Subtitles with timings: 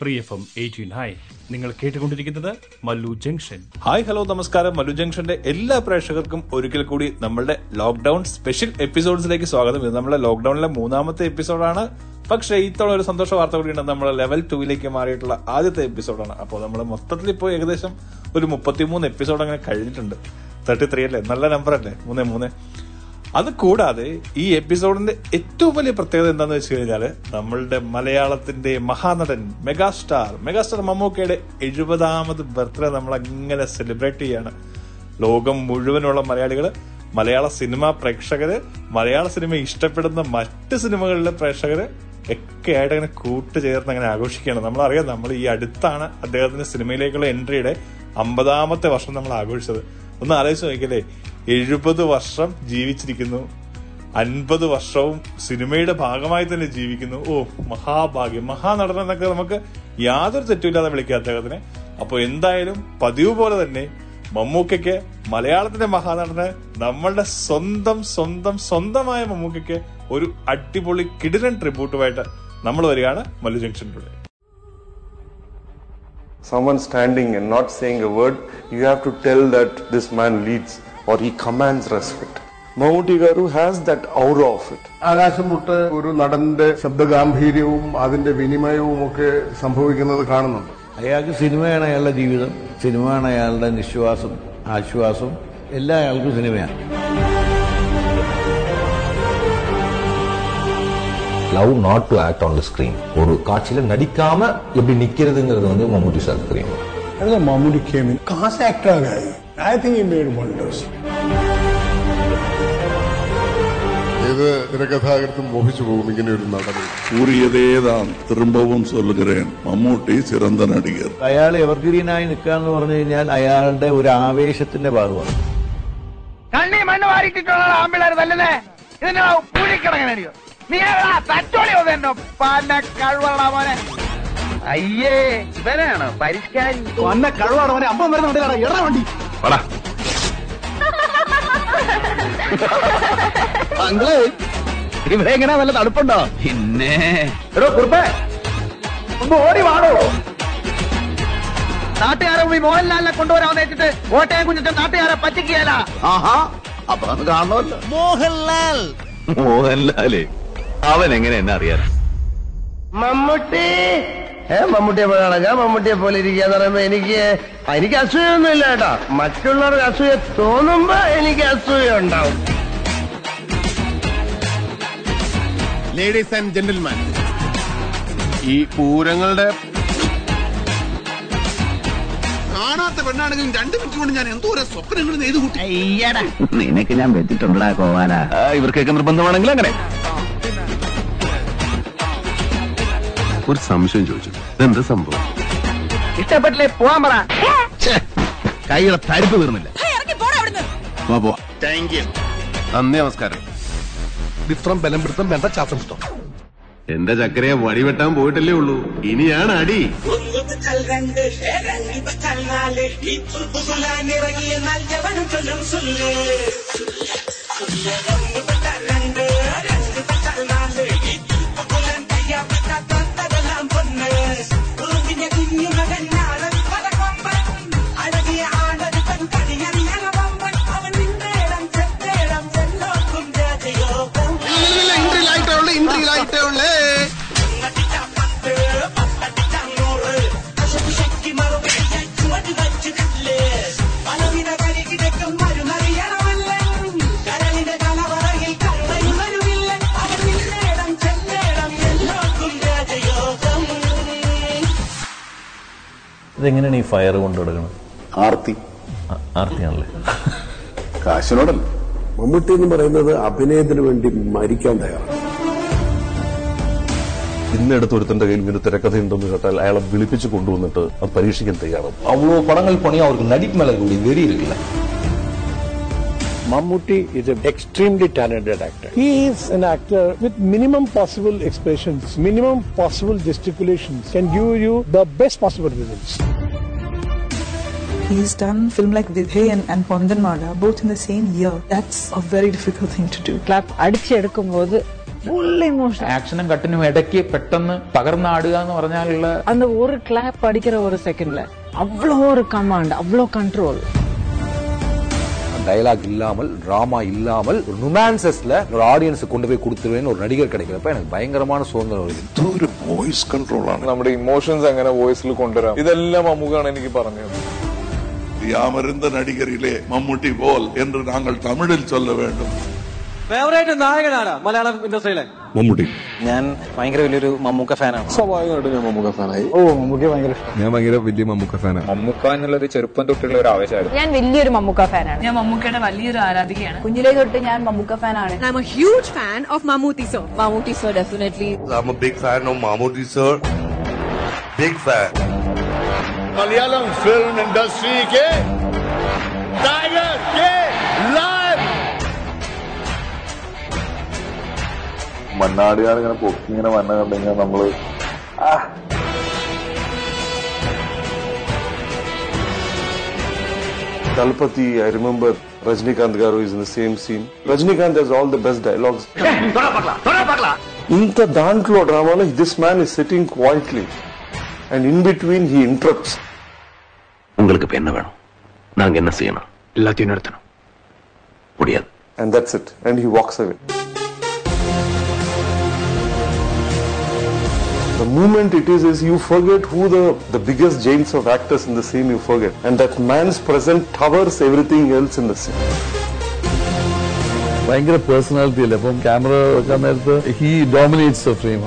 [0.00, 1.14] Free FM eighteen eighteen ഹായ്
[1.50, 3.58] നിങ്ങൾ കേട്ടുകൊണ്ടിരിക്കുന്നത് മല്ലു ജംഗ്ഷൻ.
[3.78, 4.76] ഹായ് ഹലോ നമസ്കാരം.
[4.76, 9.86] മല്ലു ജംഗ്ഷന്റെ എല്ലാ പ്രേക്ഷകർക്കും ഒരിക്കൽ കൂടി നമ്മളുടെ ലോക്ക്ഡൌൺ സ്പെഷ്യൽ എപ്പിസോഡ്സിലേക്ക് സ്വാഗതം.
[9.86, 11.88] ഇത് നമ്മുടെ ലോക്ക്ഡൌണിലെ മൂന്നാമത്തെ എപ്പിസോഡാണ്.
[12.28, 16.38] പക്ഷേ ഇത്തവണ ഒരു സന്തോഷ വാർത്ത കൂടിയുണ്ട് നമ്മൾ ലെവൽ ടൂയിലേക്ക് മാറിയിട്ടുള്ള ആദ്യത്തെ എപ്പിസോഡാണ്.
[16.38, 17.96] അപ്പോൾ നമ്മൾ മൊത്തത്തിൽ ഇപ്പോൾ ഏകദേശം
[18.36, 20.14] ഒരു മുപ്പത്തിമൂന്ന് എപ്പിസോഡ് അങ്ങനെ കഴിഞ്ഞിട്ടുണ്ട്.
[20.68, 21.20] തേർട്ടി ത്രീ അല്ലേ?
[21.20, 21.92] നല്ല നമ്പർ അല്ലേ?
[22.04, 22.46] മൂന്ന് മൂന്ന്.
[23.36, 30.80] അത് കൂടാതെ ഈ എപ്പിസോഡിന്റെ ഏറ്റവും വലിയ പ്രത്യേകത എന്താന്ന് വെച്ച് കഴിഞ്ഞാൽ നമ്മളുടെ മലയാളത്തിന്റെ മഹാനടൻ മെഗാസ്റ്റാർ മെഗാസ്റ്റാർ
[30.80, 34.52] മമ്മൂക്കയുടെ എഴുപതാമത് ബർത്ത്ഡേ നമ്മൾ അങ്ങനെ സെലിബ്രേറ്റ് ചെയ്യാണ്.
[35.20, 36.72] ലോകം മുഴുവനുള്ള മലയാളികൾ
[37.14, 41.86] മലയാള സിനിമ പ്രേക്ഷകര് മലയാള സിനിമ ഇഷ്ടപ്പെടുന്ന മറ്റ് സിനിമകളിലെ പ്രേക്ഷകര്
[42.32, 44.64] ഒക്കെ ആയിട്ട് അങ്ങനെ കൂട്ടുചേർന്ന് അങ്ങനെ ആഘോഷിക്കുകയാണ്.
[44.64, 47.76] നമ്മളറിയാം നമ്മൾ ഈ അടുത്താണ് അദ്ദേഹത്തിന്റെ സിനിമയിലേക്കുള്ള എൻട്രിയുടെ
[48.16, 50.07] അമ്പതാമത്തെ വർഷം നമ്മൾ ആഘോഷിച്ചത്.
[50.20, 51.00] ഒന്ന് ആലോചിച്ച് നോക്കിയല്ലേ?
[51.48, 53.50] എഴുപത് വർഷം ജീവിച്ചിരിക്കുന്നു.
[54.16, 57.24] അൻപത് വർഷവും സിനിമയുടെ ഭാഗമായി തന്നെ ജീവിക്കുന്നു.
[57.28, 58.46] ഓ മഹാഭാഗ്യം.
[58.46, 59.60] മഹാനടൻ എന്നൊക്കെ നമുക്ക്
[60.00, 61.56] യാതൊരു തെറ്റുമില്ലാതെ വിളിക്കാം അദ്ദേഹത്തിനെ.
[62.00, 63.88] അപ്പൊ എന്തായാലും പതിവ് പോലെ തന്നെ
[64.32, 69.80] മമ്മൂക്കയ്ക്ക് മലയാളത്തിന്റെ മഹാനടന് നമ്മളുടെ സ്വന്തം സ്വന്തം സ്വന്തമായ മമ്മൂക്കയ്ക്ക്
[70.10, 72.20] ഒരു അടിപൊളി കിടിലൻ ട്രിബ്യൂട്ടുമായിട്ട്
[72.64, 74.17] നമ്മൾ വരികയാണ് മല്ലു ജംഗ്ഷനിലൂടെ.
[76.50, 78.36] Someone standing and not saying a word,
[78.70, 80.72] you have to tell that this man leads
[81.06, 82.34] or he commands respect.
[82.76, 84.82] Mammootty Garu has that aura of it.
[85.10, 89.28] ആകാശം മുട്ട് ഒരു നടന്റെ ശബ്ദഗാംഭീര്യവും അതിന്റെ വിനിമയവും ഒക്കെ
[89.62, 92.52] സംഭവിക്കുന്നത് കാണുന്നുണ്ട് അയാൾക്ക് സിനിമയാണ് അയാളുടെ ജീവിതം
[92.84, 94.32] സിനിമയാണ് അയാളുടെ നിശ്വാസം
[94.76, 95.32] ആശ്വാസം
[95.78, 96.97] എല്ലാം അയാൾക്കും സിനിമയാണ്
[101.56, 104.40] love not to act on the screen ஒரு காட்சியில நடிக்காம
[104.78, 106.72] எப்படி நிக்கிறதுங்கிறது வந்து மம்முட்டி சார் தெரியும்.
[107.20, 109.06] அதுதான் மம்முட்டி கேம் காசு ஆக்டராக
[109.70, 110.82] ஐ திங்க் மேட் வண்டர்ஸ்
[114.28, 116.76] ഏത് തിരക്കഥാകൃത്തും മോഹിച്ചു പോകും ഇങ്ങനെ ഒരു നടൻ.
[117.10, 121.10] കൂറിയതേതാണ് തിരുമ്പവും സൊല്ലുകയാണ് മമ്മൂട്ടി ചിറന്ത നടികർ.
[121.28, 125.34] അയാൾ എവർഗ്രീനായി നിൽക്കുക എന്ന് പറഞ്ഞു കഴിഞ്ഞാൽ അയാളുടെ ഒരു ആവേശത്തിന്റെ ഭാഗമാണ്.
[126.54, 128.52] കണ്ണി മണ്ണ് വാരിട്ടിട്ടുള്ള ആമ്പിളാർ തല്ലേ
[129.02, 129.24] ഇതിനാ
[129.56, 130.14] പൂഴിക്കിടങ്ങനെ
[130.70, 130.78] നീ
[131.30, 133.74] തച്ചോളി തന്നെ പന്ന കഴിവുള്ള മോനെ.
[134.72, 135.14] അയ്യേ
[135.58, 136.80] ഇവനാണ് പരിഷ്കാരി?
[137.06, 139.02] പന്ന കഴിവാണ് അവനെ അമ്പം വരുന്ന എറ വണ്ടി.
[143.86, 144.08] അങ്കിൾ
[145.14, 146.18] ഇവിടെ എങ്ങനെ വല്ല തണുപ്പുണ്ടോ?
[146.44, 146.94] പിന്നെ.
[147.56, 148.02] എടോ കുറുപ്പേ.
[149.22, 149.92] ഒന്ന് ഓടി വാടോ.
[152.00, 155.72] നാട്ടുകാരെ പോയി മോഹൻലാലിനെ കൊണ്ടുവരാമെന്ന് വെച്ചിട്ട് കോട്ടയം കുഞ്ഞിട്ട് നാട്ടുകാരെ പറ്റിക്കുകയല്ല.
[156.12, 156.34] ആഹാ
[156.92, 157.78] അപ്പൊ അത് കാണണമല്ലോ.
[157.94, 158.78] മോഹൻലാൽ.
[159.38, 160.22] മോഹൻലാലേ
[160.92, 161.80] അവൻ എങ്ങനെ എന്നെ അറിയാൻ
[163.00, 163.64] മമ്മൂട്ടി.
[164.54, 167.18] ഏ മമ്മൂട്ടിയെ പോലെ നടക്കുക മമ്മൂട്ടിയെ പോലെ ഇരിക്കുക എന്ന് പറയുമ്പോ എനിക്ക്
[167.76, 168.92] എനിക്ക് അസൂയൊന്നും ഇല്ല കേട്ടോ.
[169.18, 172.36] മറ്റുള്ളവർക്ക് അസൂയ തോന്നുമ്പോ എനിക്ക് അസൂയ ഉണ്ടാവും.
[175.98, 176.98] ലേഡീസ് ആൻഡ് ജെന്റിൽമാൻ
[178.54, 179.48] ഈ പൂരങ്ങളുടെ
[182.54, 185.58] കാണാത്ത പെണ്ണാണെങ്കിലും രണ്ടു മിനിറ്റ് കൊണ്ട് ഞാൻ എന്തോരം സ്വപ്നങ്ങൾ നെയ്തു കൂട്ടി
[186.60, 188.20] നിനക്ക് ഞാൻ വെച്ചിട്ടുണ്ടാ കോവാനാ
[188.58, 189.72] ഇവർക്കൊക്കെ നിർബന്ധമാണെങ്കിൽ അങ്ങനെ.
[193.48, 194.30] ഒരു സംശയം ചോദിച്ചു.
[194.30, 195.34] ഇതെന്താ സംഭവം?
[196.20, 196.66] ഇഷ്ടപ്പെട്ടില്ലേ?
[196.66, 197.10] പോവാൻ പറ.
[198.70, 199.68] കൈയുടെ തരിപ്പ് തീർന്നില്ല.
[202.74, 203.48] നന്ദി നമസ്കാരം.
[204.50, 206.18] ഇത്രം ബലം പിടുത്തം വേണ്ട ശാസ്ത്രം
[206.90, 209.02] എന്റെ ചക്കരയെ വടിവെട്ടാൻ പോയിട്ടല്ലേ ഉള്ളൂ?
[209.04, 209.90] ഇനിയാണ് അടി.
[217.98, 218.57] ഇൻട്രിയിലായിട്ടേ
[256.37, 257.77] ഇതെങ്ങനെയാണ് ഈ ഫയർ കൊണ്ടുകൊടുക്കുന്നത്
[258.19, 258.53] ആർത്തി
[259.37, 259.87] ആർത്തിയാണല്ലേ
[261.05, 261.63] കാശിനോടല്ല
[262.17, 265.19] മമ്മൂട്ടി എന്ന് പറയുന്നത് അഭിനയത്തിന് വേണ്ടി മരിക്കാൻ തയ്യാറാണ്
[267.55, 272.99] ഇന്നെടുത്ത് ഒരുത്തന്റെ കയ്യിൽ ഇങ്ങനെ തിരക്കഥയുണ്ടെന്ന് കേട്ടാൽ അയാളെ വിളിപ്പിച്ച് കൊണ്ടുവന്നിട്ട് അത് പരീക്ഷിക്കാൻ തയ്യാറാവും அவ்வளோ படங்கள் பண்ணி
[273.03, 274.55] அவருக்கு நடிப்பு மேல இருக்கக்கூடிய வெறி இருக்குல்ல
[276.47, 278.89] Mammootty is an extremely talented actor.
[278.91, 285.05] He is an actor with minimum possible expressions, minimum possible gesticulations, can give you the
[285.17, 286.17] best possible results.
[288.09, 291.53] He's done film like Vidhe and, and Pondan Mada both in the same year.
[291.69, 293.33] That's a very difficult thing to do.
[293.47, 294.73] Clap അടിച്ചെടുക്കുമ്പോൾ
[295.25, 301.41] full emotion ആക്ഷനും കട്ടിനും ഇടയ്ക്ക് പെട്ടെന്ന് പകർന്നാടുക എന്ന് പറഞ്ഞാലുള്ള அந்த ஒரு clap அடிக்கிற ஒரு செகண்ட்ல
[301.83, 303.79] அவ்வளோ ஒரு கமாண்ட் அவ்வளோ கண்ட்ரோல்
[305.67, 311.13] டயலாக் இல்லாமல் டிராமா இல்லாமல் ஒரு நுமான்சஸ்ல ஒரு ஆடியன்ஸுக்கு கொண்டு போய் கொடுத்துருவேன்னு ஒரு நடிகர் கிடைக்கிறப்ப எனக்கு
[311.13, 316.91] பயங்கரமான சுதந்திரம் வருது ഒരു വോയിസ് കൺട്രോൾ ആണ് നമ്മുടെ ഇമോഷൻസ് എങ്ങനെ വോയിസിൽ കൊണ്ടുവരാം ഇതെല്ലാം അമുഖാണ് എനിക്ക്
[316.99, 317.37] പറഞ്ഞത്
[318.49, 322.53] யாமறிந்த நடிகரிலே மம்முட்டி போல் என்று நாங்கள் தமிழில் சொல்ல வேண்டும்
[323.30, 325.24] ഫേവറേറ്റ് നായകനാണ് മലയാളം ഇൻഡസ്ട്രിയിലെ
[325.56, 325.84] മമ്മൂട്ടി.
[326.26, 326.42] ഞാൻ
[326.76, 328.08] ഭയങ്കര വലിയൊരു മമ്മൂക്ക ഫാനാണ്.
[328.14, 329.44] സ്വാഭാവികമായിട്ടും ഞാൻ മമ്മൂക്ക ഫാനായി.
[329.56, 331.86] ഓ മമ്മൂക്ക ഭയങ്കര ഞാൻ ഭയങ്കര വലിയ മമ്മൂക്ക ഫാനാണ്.
[331.90, 335.20] മമ്മൂക്ക എന്നുള്ളത് ചെറുപ്പം തൊട്ടുള്ള ഒരു ആവശ്യമായിരുന്നു ഞാൻ വലിയൊരു മമ്മൂക്ക ഫാനാണ്.
[335.26, 336.78] ഞാൻ മമ്മൂക്കയുടെ വലിയൊരു ആരാധികയാണ്.
[336.84, 338.34] കുഞ്ഞിലേ തൊട്ട് ഞാൻ മമ്മൂക്ക ഫാനാണ്.
[338.46, 342.20] I am a huge fan of Mammootty sir Mammootty sir definitely I am a big
[342.24, 343.32] fan of Mammootty sir
[344.60, 345.08] big fan
[346.38, 347.96] Malayalam film industry
[349.66, 350.52] tiger K.
[351.16, 351.28] ലാ
[355.39, 357.69] മണ്ണാടിയാണ് ഇങ്ങനെ പൊക്കി ഇങ്ങനെ വന്ന കണ്ടുകഴിഞ്ഞാൽ നമ്മള്
[358.47, 358.51] ആ
[364.15, 367.29] Talpati, I remember Rajnikant Garu is in the same scene.
[367.45, 369.03] Rajnikant has all the best dialogues.
[370.95, 373.83] ఇంత దాంట్లో డ్రామాలో this man is sitting quietly
[374.73, 376.15] and in between he interrupts
[377.37, 378.15] உங்களுக்கு இப்ப என்ன வேணும்
[378.77, 379.47] நாங்க என்ன செய்யணும்
[379.79, 380.43] எல்லாத்தையும் நிறுத்தணும்
[381.59, 381.87] முடியாது
[382.17, 383.55] and that's it and he walks away
[388.01, 390.03] the moment it is is you forget who the
[390.35, 394.37] the biggest giants of actors in the scene you forget and that man's presence towers
[394.49, 395.61] everything else in the scene
[397.67, 401.61] ഭയങ്കര personality അല്ലേ അപ്പം camera വെക്കാൻ നേരത്ത് he dominates the frame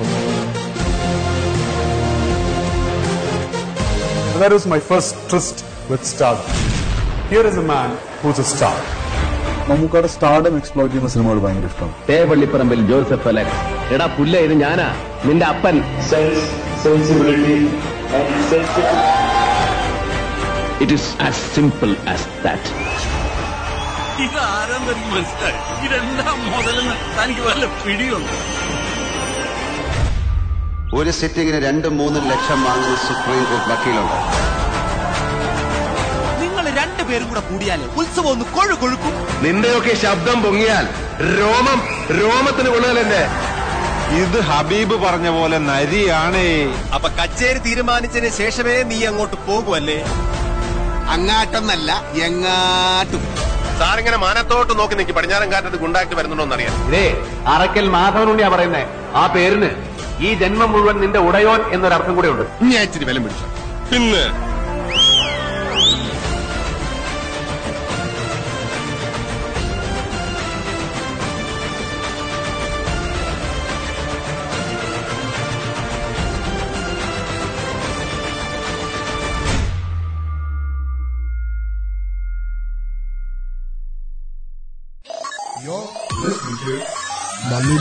[4.41, 6.45] That was my first tryst with stardom.
[7.29, 7.89] Here is a man
[8.21, 9.00] who's a star.
[9.68, 13.94] മമ്മൂക്കയുടെ stardom explore ചെയ്യുന്ന സിനിമകൾ ഭയങ്കര ഇഷ്ടം തേവള്ളിപ്പറമ്പിൽ ജോസഫ് അലക്സ്.
[13.94, 14.88] എടാ പുല്ല ഇത് ഞാനാ.
[15.24, 15.76] നിന്റെ അപ്പൻ.
[20.82, 22.70] It is as simple as that
[24.16, 24.34] എനിക്ക്
[25.14, 25.58] മനസ്സിലായി.
[25.86, 28.34] ഇതെല്ലാം മുതലെന്ന് തനിക്ക് വല്ല പിടിയുണ്ട്?
[30.96, 34.18] ഒരു സിറ്റിങ്ങിന് രണ്ടും മൂന്നും ലക്ഷം വാങ്ങുന്ന സുപ്രീം കോർട്ട് വക്കീലുണ്ട്.
[36.78, 39.14] രണ്ടുപേരും കൂടെ കൂടിയാലേ ഉത്സവം ഒന്ന് കൊഴു കൊഴുക്കും.
[39.44, 40.86] നിന്റെയൊക്കെ ശബ്ദം പൊങ്ങിയാൽ
[41.38, 41.80] രോമം
[42.18, 43.22] രോമത്തിന് കൊള്ളുകയല്ലേ?
[44.22, 46.48] ഇത് ഹബീബ് പറഞ്ഞ പോലെ നരിയാണേ.
[46.96, 49.98] അപ്പൊ കച്ചേരി തീരുമാനിച്ചതിന് ശേഷമേ നീ അങ്ങോട്ട് പോകുമല്ലേ
[51.14, 51.90] അങ്ങാട്ടെന്നല്ല
[52.26, 53.22] എങ്ങാട്ടും.
[53.78, 57.06] സാറിങ്ങനെ മാനത്തോട്ട് നോക്കി നിൽക്കി പടിഞ്ഞാറൻ കാറ്റത്ത് ഗുണ്ടാക്കി വരുന്നുണ്ടോന്നറിയാം ഇതേ
[57.54, 58.84] അറക്കൽ മാധവനുണ്ണിയാ പറയുന്നേ.
[59.20, 59.70] ആ പേരിന്
[60.26, 63.46] ഈ ജന്മം മുഴുവൻ നിന്റെ ഉടയോൻ എന്നൊരർത്ഥം കൂടെ ഉണ്ട് ഞാൻ ഇച്ചിരി വിലം പിടിച്ചു.
[63.90, 64.24] പിന്നെ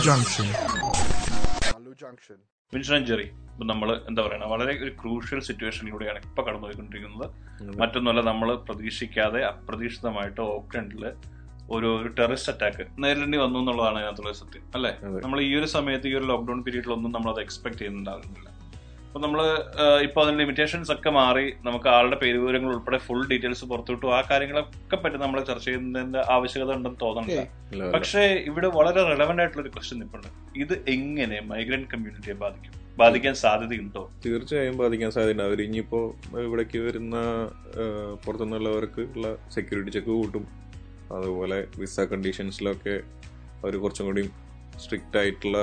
[0.01, 0.48] Junction.
[2.74, 7.25] വിൻസൻ ജെറി ഇപ്പൊ നമ്മൾ എന്താ പറയുക വളരെ ഒരു ക്രൂഷ്യൽ സിറ്റുവേഷനിലൂടെയാണ് ഇപ്പൊ കടന്നുപോയിക്കൊണ്ടിരിക്കുന്നത്.
[7.81, 11.03] മറ്റൊന്നുമല്ല നമ്മൾ പ്രതീക്ഷിക്കാതെ അപ്രതീക്ഷിതമായിട്ട് ഓക്ലൻഡിൽ
[11.72, 14.91] ഒരു ഒരു ടെററിസ്റ്റ് അറ്റാക്ക് നേരിടേണ്ടി വന്നു എന്നുള്ളതാണ് അതിനകത്തുള്ള സത്യം അല്ലെ?
[15.25, 18.48] നമ്മൾ ഈ ഒരു സമയത്ത് ഈ ഒരു ലോക്ക്ഡൌൺ പീരീഡിലൊന്നും നമ്മൾ അത് എക്സ്പെക്ട് ചെയ്യുന്നുണ്ടാകുന്നില്ല
[19.12, 19.39] അപ്പൊ നമ്മൾ
[20.06, 24.06] ഇപ്പൊ അതിന്റെ ലിമിറ്റേഷൻസ് ഒക്കെ മാറി നമുക്ക് ആളുടെ പേര് വിവരങ്ങൾ ഉൾപ്പെടെ ഫുൾ ഡീറ്റെയിൽസ് പുറത്തുവിട്ടു.
[24.18, 29.72] ആ കാര്യങ്ങളൊക്കെ പറ്റി നമ്മൾ ചർച്ച ചെയ്യുന്നതിന്റെ ആവശ്യകത ഉണ്ടെന്ന് തോന്നുന്നില്ല പക്ഷേ ഇവിടെ വളരെ റെലവെന്റ് ആയിട്ടുള്ള ഒരു
[29.74, 30.22] ക്വസ്റ്റ്യൻ ഇപ്പോൾ
[30.63, 32.77] ഇത് എങ്ങനെ മൈഗ്രന്റ് കമ്മ്യൂണിറ്റിയെ ബാധിക്കും?
[33.01, 34.03] ബാധിക്കാൻ സാധ്യതയുണ്ടോ?
[34.25, 36.00] തീർച്ചയായും ബാധിക്കാൻ സാധ്യത അവർ ഇനിയിപ്പോ
[36.46, 37.18] ഇവിടേക്ക് വരുന്ന
[38.25, 40.46] പുറത്തുനിന്നുള്ളവർക്ക് ഉള്ള സെക്യൂരിറ്റി ചെക്ക് കൂട്ടും.
[41.18, 42.96] അതുപോലെ വിസ കണ്ടീഷൻസിലൊക്കെ
[43.63, 44.24] അവർ കുറച്ചും കൂടി
[44.86, 45.58] സ്ട്രിക്റ്റ് ആയിട്ടുള്ള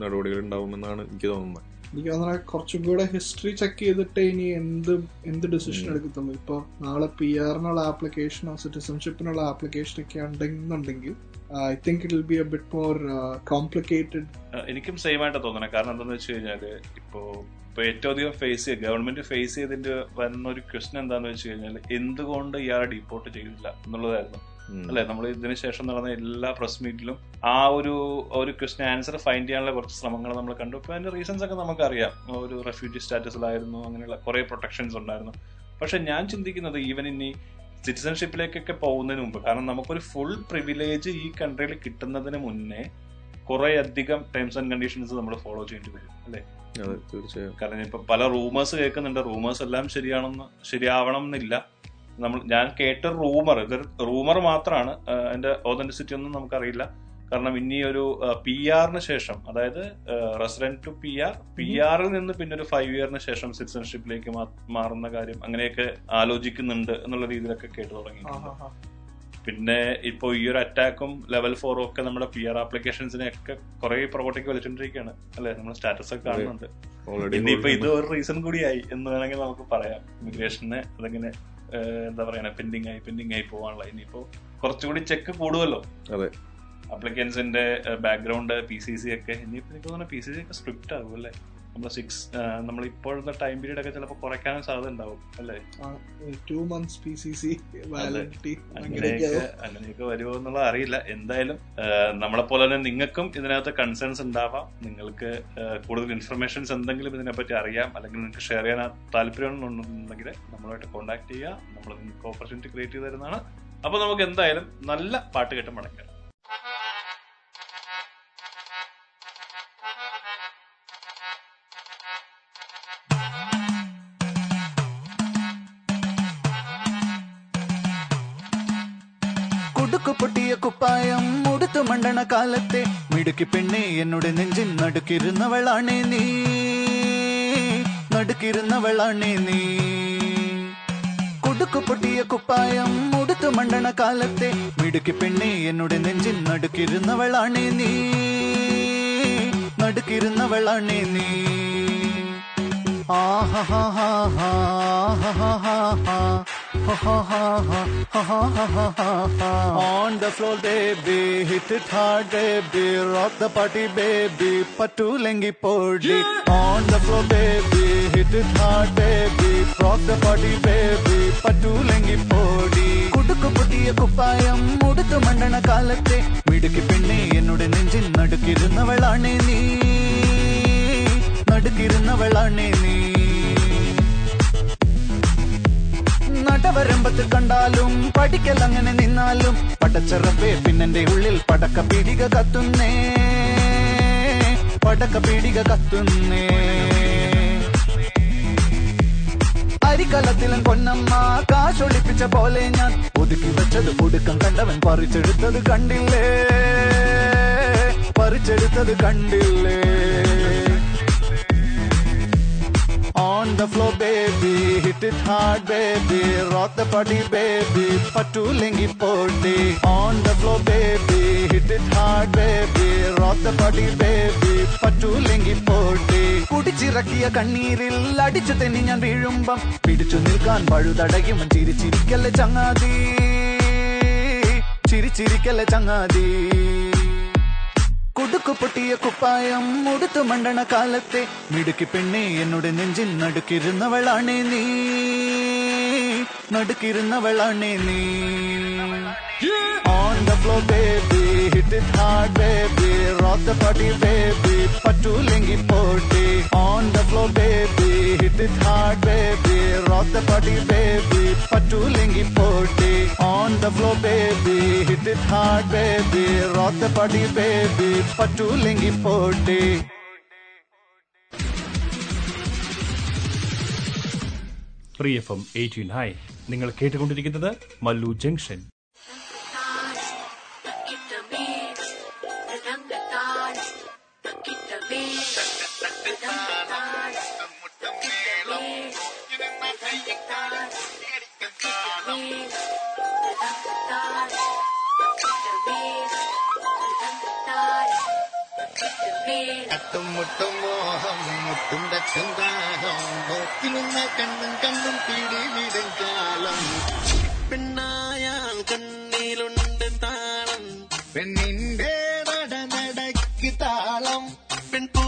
[0.00, 1.68] നടപടികൾ ഉണ്ടാവുമെന്നാണ് എനിക്ക് തോന്നുന്നത്.
[1.92, 4.92] എനിക്ക് തോന്നുന്നത് കുറച്ചും കൂടെ ഹിസ്റ്ററി ചെക്ക് ചെയ്തിട്ടേ ഇനി എന്ത്
[5.30, 11.14] എന്ത് ഡിസിഷൻ എടുക്കത്തുള്ളൂ ഇപ്പോൾ നാളെ പി ആറിനുള്ള ആപ്ലിക്കേഷനോ സിറ്റിസൺഷിപ്പിനുള്ള ആപ്ലിക്കേഷൻ ഒക്കെ ഉണ്ടെന്നുണ്ടെങ്കിൽ
[11.64, 12.94] I think it will be a bit more
[13.52, 14.26] complicated
[14.72, 15.70] എനിക്കും സെയിം ആയിട്ട് തോന്നണം.
[15.74, 16.62] കാരണം എന്താണെന്ന് വെച്ച് കഴിഞ്ഞാൽ
[17.00, 17.20] ഇപ്പോ
[17.68, 22.56] ഇപ്പോൾ ഏറ്റവും അധികം ഫേസ് ചെയ്യുക ഗവൺമെന്റ് ഫേസ് ചെയ്തിട്ട് വന്ന ഒരു ക്വസ്റ്റൻ എന്താണെന്ന് വെച്ച് കഴിഞ്ഞാൽ എന്തുകൊണ്ട്
[22.64, 24.40] ഇയാളെ ഡിപ്പോർട്ട് ചെയ്തില്ല എന്നുള്ളതായിരുന്നു.
[24.72, 25.02] അല്ലെ?
[25.04, 27.94] നമ്മൾ ഇതിന് ശേഷം നടന്ന എല്ലാ പ്രസ് മീറ്റിലും ആ ഒരു
[28.32, 30.76] ഒരു ക്വസ്റ്റ്യൻ ആൻസർ ഫൈൻഡ് ചെയ്യാനുള്ള കുറച്ച് ശ്രമങ്ങൾ നമ്മൾ കണ്ടു.
[30.76, 32.12] ഇപ്പൊ അതിന്റെ റീസൺസ് ഒക്കെ നമുക്കറിയാം.
[32.38, 35.32] ഒരു റെഫ്യൂജി സ്റ്റാറ്റസിലായിരുന്നു അങ്ങനെയുള്ള കുറെ പ്രൊട്ടക്ഷൻസ് ഉണ്ടായിരുന്നു.
[35.82, 37.34] പക്ഷെ ഞാൻ ചിന്തിക്കുന്നത് ഈവൻ ഇനി
[37.86, 42.82] സിറ്റിസൺഷിപ്പിലേക്കൊക്കെ പോകുന്നതിന് മുമ്പ് കാരണം നമുക്കൊരു ഫുൾ പ്രിവിലേജ് ഈ കൺട്രിയിൽ കിട്ടുന്നതിന് മുന്നേ
[43.50, 46.40] കുറെ അധികം ടേംസ് ആൻഡ് കണ്ടീഷൻസ് നമ്മൾ ഫോളോ ചെയ്യേണ്ടി വരും അല്ലെ?
[47.14, 47.54] തീർച്ചയായും.
[47.62, 49.20] കാരണം ഇപ്പൊ പല റൂമേഴ്സ് കേൾക്കുന്നുണ്ട്.
[49.20, 51.66] റൂമേഴ്സ് എല്ലാം ശരിയാണെന്ന് ശരിയാവണം എന്നില്ല.
[52.18, 54.92] നമ്മൾ ഞാൻ കേട്ട റൂമർ ഇതൊരു റൂമർ മാത്രമാണ്
[55.28, 56.84] അതിന്റെ ഓതന്റിസിറ്റി ഒന്നും നമുക്കറിയില്ല.
[57.32, 58.04] കാരണം ഇനി ഒരു
[58.44, 59.82] പി ആറിന് ശേഷം അതായത്
[60.42, 64.30] resident to P R P ആറിൽ നിന്ന് പിന്നെ ഒരു ഫൈവ് ഇയറിന് ശേഷം സിറ്റിസൺഷിപ്പിലേക്ക്
[64.78, 68.24] മാറുന്ന കാര്യം അങ്ങനെയൊക്കെ ആലോചിക്കുന്നുണ്ട് എന്നുള്ള രീതിയിലൊക്കെ കേട്ടു തുടങ്ങി.
[69.46, 69.78] പിന്നെ
[70.10, 75.14] ഇപ്പോ ഈ ഒരു അറ്റാക്കും ലെവൽ ഫോറും ഒക്കെ നമ്മുടെ പി ആർ ആപ്ലിക്കേഷൻസിനെ ഒക്കെ കുറെ പുറകോട്ടേക്ക് വലിച്ചോണ്ടിരിക്കുകയാണ്
[75.38, 75.52] അല്ലെ?
[75.58, 76.66] നമ്മൾ സ്റ്റാറ്റസ് ഒക്കെ കാണുന്നുണ്ട്.
[77.38, 80.02] ഇനിയിപ്പോ ഇത് ഒരു റീസൺ കൂടിയായി എന്ന് വേണമെങ്കിൽ നമുക്ക് പറയാം.
[80.20, 81.32] ഇമിഗ്രേഷനെ അതങ്ങനെ
[82.08, 84.20] എന്താ പറയണേ പെൻഡിങ് ആയി പെൻഡിങ് ആയി പോവാനുള്ള ഇനിയിപ്പോ
[84.62, 85.80] കുറച്ചുകൂടി ചെക്ക് കൂടുമല്ലോ
[86.12, 86.28] അതെ.
[86.92, 87.64] അപ്ലിക്കൻസിന്റെ
[88.00, 91.32] ബാക്ക്ഗ്രൗണ്ട് പി സി സി ഒക്കെ ഇനിയിപ്പോ എനിക്ക് തോന്നുന്നു പി സി സി ഒക്കെ സ്ട്രിക്റ്റ് ആകും അല്ലേ?
[91.74, 92.18] നമ്മൾ സിക്സ്
[92.68, 95.56] നമ്മൾ ഇപ്പോഴത്തെ ടൈം പീരീഡ് ഒക്കെ ചിലപ്പോൾ കുറയ്ക്കാനും സാധ്യത ഉണ്ടാവും അല്ലേ?
[96.48, 97.50] Two months P C C
[98.80, 99.30] അങ്ങനെയൊക്കെ
[99.66, 100.98] അങ്ങനെയൊക്കെ വരുമോ എന്നുള്ളത് അറിയില്ല.
[101.14, 101.58] എന്തായാലും
[102.22, 104.66] നമ്മളെ പോലെ തന്നെ നിങ്ങൾക്കും ഇതിനകത്ത് കൺസേൺസ് ഉണ്ടാവാം.
[104.86, 105.30] നിങ്ങൾക്ക്
[105.88, 108.82] കൂടുതൽ ഇൻഫർമേഷൻസ് എന്തെങ്കിലും ഇതിനെപ്പറ്റി അറിയാം അല്ലെങ്കിൽ നിങ്ങൾക്ക് ഷെയർ ചെയ്യാൻ
[109.16, 111.56] താല്പര്യമുണ്ടെന്നുണ്ടെങ്കിൽ നമ്മളായിട്ട് നമ്മളുമായിട്ട് കോൺടാക്ട് ചെയ്യുക.
[111.74, 113.40] നമ്മൾ നിങ്ങൾക്ക് ഓപ്പർച്യൂണിറ്റി ക്രിയേറ്റ് ചെയ്ത് തരുന്നതാണ്.
[113.86, 116.08] അപ്പോൾ നമുക്ക് എന്തായാലും നല്ല പാട്ട് കേട്ട് മടക്കാം
[130.64, 136.18] കുപ്പായം മുടുത്തു മണ്ടണ കാലത്തെ മിടുക്കി പെണ്ണെ എന്നോട് നെഞ്ചിൻ നടുക്കിരുന്നവളാണേ നീ.
[138.16, 139.78] നടുക്കിരുന്നവളാണേ നീ.
[141.40, 144.52] കൊടുക്കു പൊട്ടിയ കുപ്പായം മുടുത്തു മണ്ടണ കാലത്തെ
[144.82, 148.12] മിടുക്കി പെണ്ണെ എന്നോട് നെഞ്ചിൻ നടുക്കിരുന്നവളാണേ നീ.
[149.84, 151.52] നടുക്കിരുന്നവളാണേ നീ.
[159.84, 166.16] On the floor, baby, hit it hard, baby, rock the party, baby, patulengi podi.
[166.48, 167.84] On the floor, baby,
[168.14, 172.88] hit it hard, baby, rock the party, baby, patulengi podi.
[173.14, 176.18] குடுக்கு புட்டிய குப்பாயம் முடுக்கு மண்டன காலத்தே
[176.50, 179.58] மிடுக்கு பெண்ணே என்னுடைய நெஞ்சில் நடுக்கிருந்தவளானே நீ
[181.50, 182.94] நடுக்கிருந்தவளானே நீ
[186.42, 192.92] നടവരമ്പത്ത് കണ്ടാലും പഠിക്കൽ അങ്ങനെ നിന്നാലും പടച്ചറപ്പേ പിന്നെന്റെ ഉള്ളിൽ പടക്ക പീടിക കത്തുന്നേ.
[194.84, 196.42] പടക്ക പീടിക കത്തുന്നേ.
[199.84, 201.10] അരിക്കലത്തിലും പൊന്നമ്മ
[201.52, 206.24] കാശൊളിപ്പിച്ച പോലെ ഞാൻ ഒതുക്കി വെച്ചത് ഒടുക്കം കണ്ടവൻ പറിച്ചെടുത്തത് കണ്ടില്ലേ?
[208.18, 209.78] പറിച്ചെടുത്തത് കണ്ടില്ലേ?
[213.14, 219.56] On the floor, baby, hit it hard, baby, rock the party, baby, patulengi podi.
[219.86, 222.88] On the floor, baby, hit it hard, baby,
[223.18, 226.20] rock the party, baby, patulengi podi.
[226.52, 232.92] കുടിച്ചിറക്കിയ കണ്ണീരിൽ അടിച്ചു തെന്നി ഞാൻ വീഴുമ്പം പിടിച്ചു നിൽക്കാൻ പഴുതടയും ചിരിച്ചിരിക്കല്ലേ ചങ്ങാതി
[234.90, 236.26] ചിരിച്ചിരിക്കല്ലേ ചങ്ങാതി
[238.18, 244.62] കുടുക്കു പൊട്ടിയ കുപ്പായം ഉടുത്തു മണ്ടണ കാലത്തെ മിടുക്കി പെണ്ണെ എന്നോട് നെഞ്ചിൽ നടുക്കിരുന്നവളാണേ നീ
[246.56, 248.00] നടുക്കിരുന്നവളാണേ നീ
[252.34, 252.90] baby,
[253.20, 256.44] rock the party, baby, patulengi podi.
[256.54, 259.41] On the floor, baby, hit it hard, baby,
[259.86, 262.92] rock the party, baby, Patulingi poti
[263.26, 266.26] On the floor, baby, hit it hard, baby,
[266.56, 269.62] rock the party, baby, Patulingi poti.
[274.96, 276.08] Free FM eighteen eighteen high
[276.50, 277.50] നിങ്ങൾ കേട്ടുകൊണ്ടിരിക്കുന്നത്
[277.82, 278.60] Mallu junction
[299.52, 303.28] തട്ടും മുട്ടും മോഹം മുട്ടും തട്ടും ദാഹം.
[303.28, 306.80] നോക്കിനിന്ന കണ്ണും കണ്ണും പിടിവിടും കാലം.
[307.50, 310.88] പെണ്ണായാൽ കണ്ണിലുണ്ട് താളം.
[311.16, 314.36] പെണ്ണിന്റെ നട നടക്ക് താളം.
[314.72, 315.01] പെൺപൂവിൻ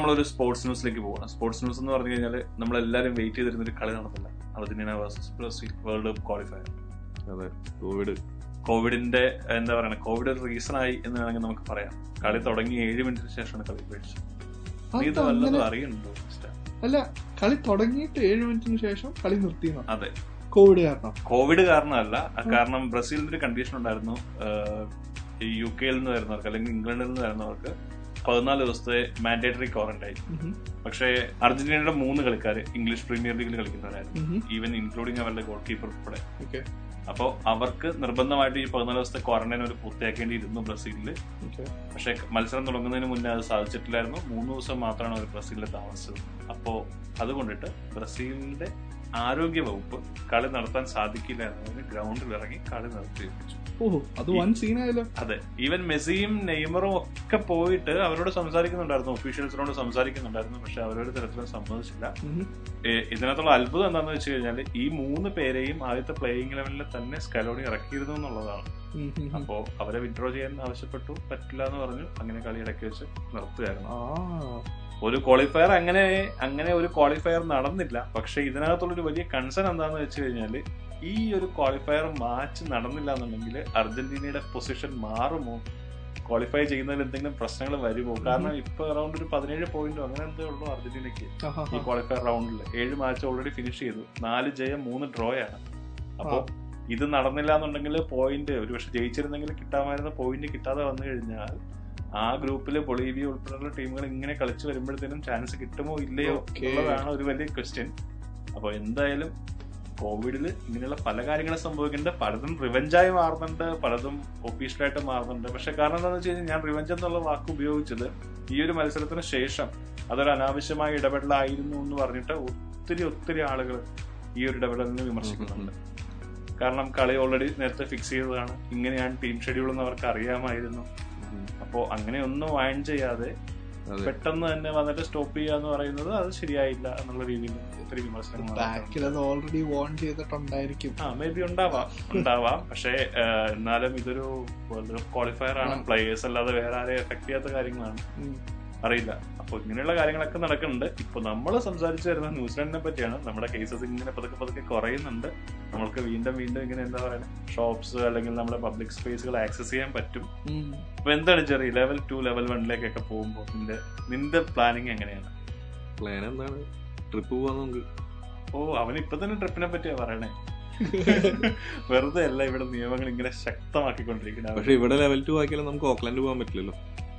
[0.00, 4.28] നമ്മളൊരു സ്പോർട്സ് ന്യൂസിലേക്ക് പോകണം സ്പോർട്സ് ന്യൂസ് എന്ന് പറഞ്ഞു കഴിഞ്ഞാൽ നമ്മളെല്ലാവരും വെയിറ്റ് ചെയ്തിരുന്ന ഒരു കളി നടന്നില്ല.
[4.58, 6.62] Argentina versus Brazil World Cup qualifier
[7.32, 7.48] അതെ
[7.80, 8.14] കോവിഡ്
[8.66, 9.22] കോവിഡിന്റെ
[9.56, 11.92] എന്താ പറയുക കോവിഡ് ഒരു റീസൺ ആയി എന്ന് വേണമെങ്കിൽ നമുക്ക് പറയാം.
[12.24, 14.26] കളി തുടങ്ങി ഏഴ് മിനിറ്റിന് ശേഷമാണ് കളി ഉപേക്ഷിച്ചത്
[14.94, 15.64] നീ ഇത് വല്ലതും അങ്ങനെ?
[15.64, 16.12] അറിയുന്നുണ്ടോ
[16.82, 16.98] അല്ല
[17.42, 20.10] കളി തുടങ്ങിയിട്ട് ഏഴ് മിനിറ്റിന് ശേഷം കളി നിർത്തി അതെ.
[20.48, 21.14] കോവിഡ് കാരണം?
[21.24, 22.16] കോവിഡ് കാരണമല്ല.
[22.52, 24.16] കാരണം ബ്രസീലിന്റെ ഒരു കണ്ടീഷൻ ഉണ്ടായിരുന്നു.
[25.44, 27.70] യു കെയിൽ നിന്ന് വരുന്നവർക്ക് അല്ലെങ്കിൽ ഇംഗ്ലണ്ടിൽ നിന്ന് വരുന്നവർക്ക്
[28.28, 30.16] പതിനാല് ദിവസത്തെ മാൻഡേറ്ററി ക്വാറന്റൈൻ.
[30.84, 31.06] പക്ഷേ
[31.46, 34.42] അർജന്റീനയുടെ മൂന്ന് കളിക്കാർ ഇംഗ്ലീഷ് പ്രീമിയർ ലീഗിൽ കളിക്കുന്നവരായിരുന്നു.
[34.56, 36.20] ഈവൻ ഇൻക്ലൂഡിംഗ് അവരുടെ ഗോൾ കീപ്പർ ഉൾപ്പെടെ
[37.10, 41.08] അപ്പോ അപ്പോൾ അവർക്ക് നിർബന്ധമായിട്ട് ഈ പതിനാല് ദിവസത്തെ ക്വാറന്റൈൻ അവർ പൂർത്തിയാക്കേണ്ടിയിരുന്നു ബ്രസീലിൽ
[41.94, 44.20] പക്ഷെ മത്സരം തുടങ്ങുന്നതിന് മുന്നേ അത് സാധിച്ചിട്ടില്ലായിരുന്നു.
[44.26, 46.20] മൂന്ന് ദിവസം മാത്രമാണ് അവർ ബ്രസീലിൽ താമസിച്ചത്.
[46.52, 46.78] അപ്പോൾ
[47.22, 48.68] അതുകൊണ്ടിട്ട് ബ്രസീലിന്റെ
[49.16, 49.98] ആരോഗ്യ വകുപ്പ്
[50.32, 56.32] കളി നടത്താൻ സാധിക്കില്ല എന്നതിന് ഗ്രൗണ്ടിൽ ഇറങ്ങി കളി നിർത്തിവെപ്പിച്ചു ഓഹോ അത് വൻ സീനായാലോ അതെ ഈവൻ മെസ്സിയും
[56.48, 62.06] നെയ്മറും ഒക്കെ പോയിട്ട് അവരോട് സംസാരിക്കുന്നുണ്ടായിരുന്നു ഒഫീഷ്യൽസിനോട് സംസാരിക്കുന്നുണ്ടായിരുന്നു പക്ഷെ അവരോട് തരത്തിലും സമ്മതിച്ചില്ല
[63.14, 68.66] ഇതിനകത്തുള്ള അത്ഭുതം എന്താണെന്ന് വെച്ച് കഴിഞ്ഞാൽ ഈ മൂന്ന് പേരെയും ആദ്യത്തെ പ്ലേയിങ് ലെവലിൽ തന്നെ സ്കലോണി ഇറക്കിയിരുന്നു എന്നുള്ളതാണ്.
[69.38, 73.90] അപ്പോ അവരെ വിഡ്രോ ചെയ്യാൻ ആവശ്യപ്പെട്ടു പറ്റില്ല എന്ന് പറഞ്ഞു അങ്ങനെ കളി ഇടയ്ക്ക് വെച്ച് നിർത്തുകയായിരുന്നു.
[75.06, 76.04] ഒരു ക്വാളിഫയർ അങ്ങനെ
[76.46, 77.98] അങ്ങനെ ഒരു ക്വാളിഫയർ നടന്നില്ല.
[78.16, 80.54] പക്ഷെ ഇതിനകത്തുള്ള ഒരു വലിയ കൺസേൺ എന്താണെന്ന് വെച്ച് കഴിഞ്ഞാൽ
[81.02, 85.54] ഈ ഒരു ക്വാളിഫയർ മാച്ച് നടന്നില്ല എന്നുണ്ടെങ്കിൽ അർജന്റീനയുടെ പൊസിഷൻ മാറുമോ?
[86.26, 88.14] ക്വാളിഫൈ ചെയ്യുന്നതിൽ എന്തെങ്കിലും പ്രശ്നങ്ങൾ വരുമോ?
[88.26, 91.26] കാരണം ഇപ്പൊ അറൌണ്ട് ഒരു പതിനേഴ് പോയിന്റോ അങ്ങനെ എന്തേ ഉള്ളൂ അർജന്റീനയ്ക്ക്
[91.70, 94.02] ഈ ക്വാളിഫയർ റൗണ്ടിൽ ഏഴ് മാച്ച് ഓൾറെഡി ഫിനിഷ് ചെയ്തു.
[94.22, 95.58] നാല് ജയം മൂന്ന് ഡ്രോ ആണ്
[96.20, 96.38] അപ്പോ
[96.88, 101.52] ഇത് നടന്നില്ല എന്നുണ്ടെങ്കിൽ പോയിന്റ് ഒരുപക്ഷെ ജയിച്ചിരുന്നെങ്കിൽ കിട്ടാമായിരുന്ന പോയിന്റ് കിട്ടാതെ വന്നു കഴിഞ്ഞാൽ
[102.14, 106.36] ആ ഗ്രൂപ്പിൽ ബൊളീവിയ ഉൾപ്പെടെയുള്ള ടീമുകൾ ഇങ്ങനെ കളിച്ചു വരുമ്പോഴത്തേനും ചാൻസ് കിട്ടുമോ ഇല്ലയോ.
[106.60, 107.88] എന്നുള്ളതാണ് ഒരു വലിയ ക്വസ്റ്റ്യൻ
[108.56, 109.30] അപ്പൊ എന്തായാലും
[110.00, 112.20] കോവിഡിൽ ഇങ്ങനെയുള്ള പല കാര്യങ്ങളും സംഭവിക്കുന്നുണ്ട്.
[112.20, 113.82] പലതും റിവെഞ്ചായി മാറുന്നുണ്ട്.
[113.82, 115.48] പലതും ഒഫീഷ്യലായിട്ട് മാറുന്നുണ്ട്.
[115.48, 118.06] പക്ഷെ കാരണം എന്താണെന്ന് വെച്ച് കഴിഞ്ഞാൽ ഞാൻ റിവെഞ്ച് എന്നുള്ള വാക്ക് ഉപയോഗിച്ചത്
[118.50, 119.66] ഈ ഒരു മത്സരത്തിന് ശേഷം
[120.12, 123.84] അതൊരു അനാവശ്യമായ ഇടപെടലായിരുന്നു എന്ന് പറഞ്ഞിട്ട് ഒത്തിരി ഒത്തിരി ആളുകൾ
[124.36, 125.72] ഈ ഒരു ഇടപെടലിനെ വിമർശിക്കുന്നുണ്ട്.
[126.60, 128.72] കാരണം കളി ഓൾറെഡി നേരത്തെ ഫിക്സ് ചെയ്തതാണ്.
[128.72, 130.82] ഇങ്ങനെയാണ് ടീം ഷെഡ്യൂൾ എന്ന് അവർക്ക് അറിയാമായിരുന്നു.
[131.60, 133.36] അപ്പോ അങ്ങനെയൊന്നും ഒന്നും വൈൻ ചെയ്യാതെ.
[133.98, 139.96] പെട്ടെന്ന് തന്നെ വന്നിട്ട് സ്റ്റോപ്പ് ചെയ്യുക എന്ന് പറയുന്നത് അത് ശരിയായില്ല എന്നുള്ള രീതിയിൽ ഒത്തിരി വിമർശനങ്ങൾ ഓൾറെഡി വോൺ
[139.96, 140.96] ചെയ്തിട്ടുണ്ടായിരിക്കും.
[141.02, 142.68] ആ മേ ബി ഉണ്ടാവാം ഉണ്ടാവാം.
[142.68, 143.10] പക്ഷേ
[143.52, 145.86] എന്നാലും ഇതൊരു വേൾഡ് കപ്പ് ക്വാളിഫയർ ആണ്.
[145.86, 147.98] പ്ലേയേഴ്സ് അല്ലാതെ വേറെ ആരെയും എഫക്ട് ചെയ്യാത്ത കാര്യങ്ങളാണ്.
[148.86, 149.12] അറിയില്ല.
[149.40, 150.86] അപ്പൊ ഇങ്ങനെയുള്ള കാര്യങ്ങളൊക്കെ നടക്കുന്നുണ്ട്.
[151.04, 153.16] ഇപ്പൊ നമ്മൾ സംസാരിച്ചു വരുന്ന ന്യൂസിലാൻഡിനെ പറ്റിയാണ്.
[153.26, 155.28] നമ്മുടെ കേസസ് ഇങ്ങനെ പതുക്കെ പതുക്കെ കുറയുന്നുണ്ട്.
[155.72, 160.24] നമ്മൾക്ക് വീണ്ടും വീണ്ടും ഇങ്ങനെ എന്താ പറയുക ഷോപ്സ് അല്ലെങ്കിൽ നമ്മുടെ പബ്ലിക് സ്പേസുകൾ ആക്സസ് ചെയ്യാൻ പറ്റും.
[160.98, 163.78] അപ്പൊ എന്താണ് ചെറിയ ലെവൽ ടു ലെവൽ വണ്ണിലേക്കൊക്കെ പോകുമ്പോൾ നിന്റെ
[164.12, 165.30] നിന്റെ പ്ലാനിങ് എങ്ങനെയാണ്?
[165.98, 166.60] പ്ലാൻ എന്താണ്?
[167.12, 167.82] ട്രിപ്പ് പോവാൻ നമുക്ക്.
[168.54, 170.30] ഓ അവൻ ഇപ്പൊ തന്നെ ട്രിപ്പിനെ പറ്റിയാ പറയണേ.
[171.90, 176.74] വെറുതെ അല്ല ഇവിടെ നിയമങ്ങൾ ഇങ്ങനെ ശക്തമാക്കിക്കൊണ്ടിരിക്കുന്നത് പക്ഷെ ഇവിടെ ലെവൽ ടു ആക്കിയാലും നമുക്ക് ഓക്ലാൻഡ് പോകാൻ പറ്റില്ലല്ലോ.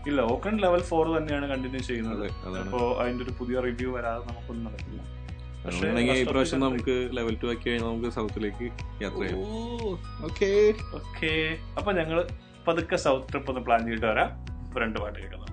[0.10, 2.26] ഇല്ല ഓക്കൺ ലെവൽ ഫോർ തന്നെയാണ് കണ്ടിന്യൂ ചെയ്യുന്നത്.
[2.62, 5.02] അപ്പോ അതിന്റെ ഒരു പുതിയ റിവ്യൂ വരാതെ നമുക്കൊന്നും നടക്കില്ല.
[5.66, 8.68] പക്ഷേ ഈ പ്രാവശ്യം നമുക്ക് ലെവൽ ടു ആക്കി കഴിഞ്ഞാൽ നമുക്ക് സൗത്തിലേക്ക്
[9.04, 9.44] യാത്ര ചെയ്യാം.
[10.28, 10.50] ഓക്കേ
[11.00, 11.34] ഓക്കെ
[11.78, 12.20] അപ്പൊ ഞങ്ങൾ
[12.68, 14.32] പതുക്കെ സൗത്ത് ട്രിപ്പ് ഒന്ന് പ്ലാൻ ചെയ്തിട്ട് വരാം.
[14.66, 15.51] ഇപ്പൊ രണ്ട് പാട്ട് കേൾക്കാം.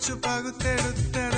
[0.00, 1.29] പങ്കുവച്ചു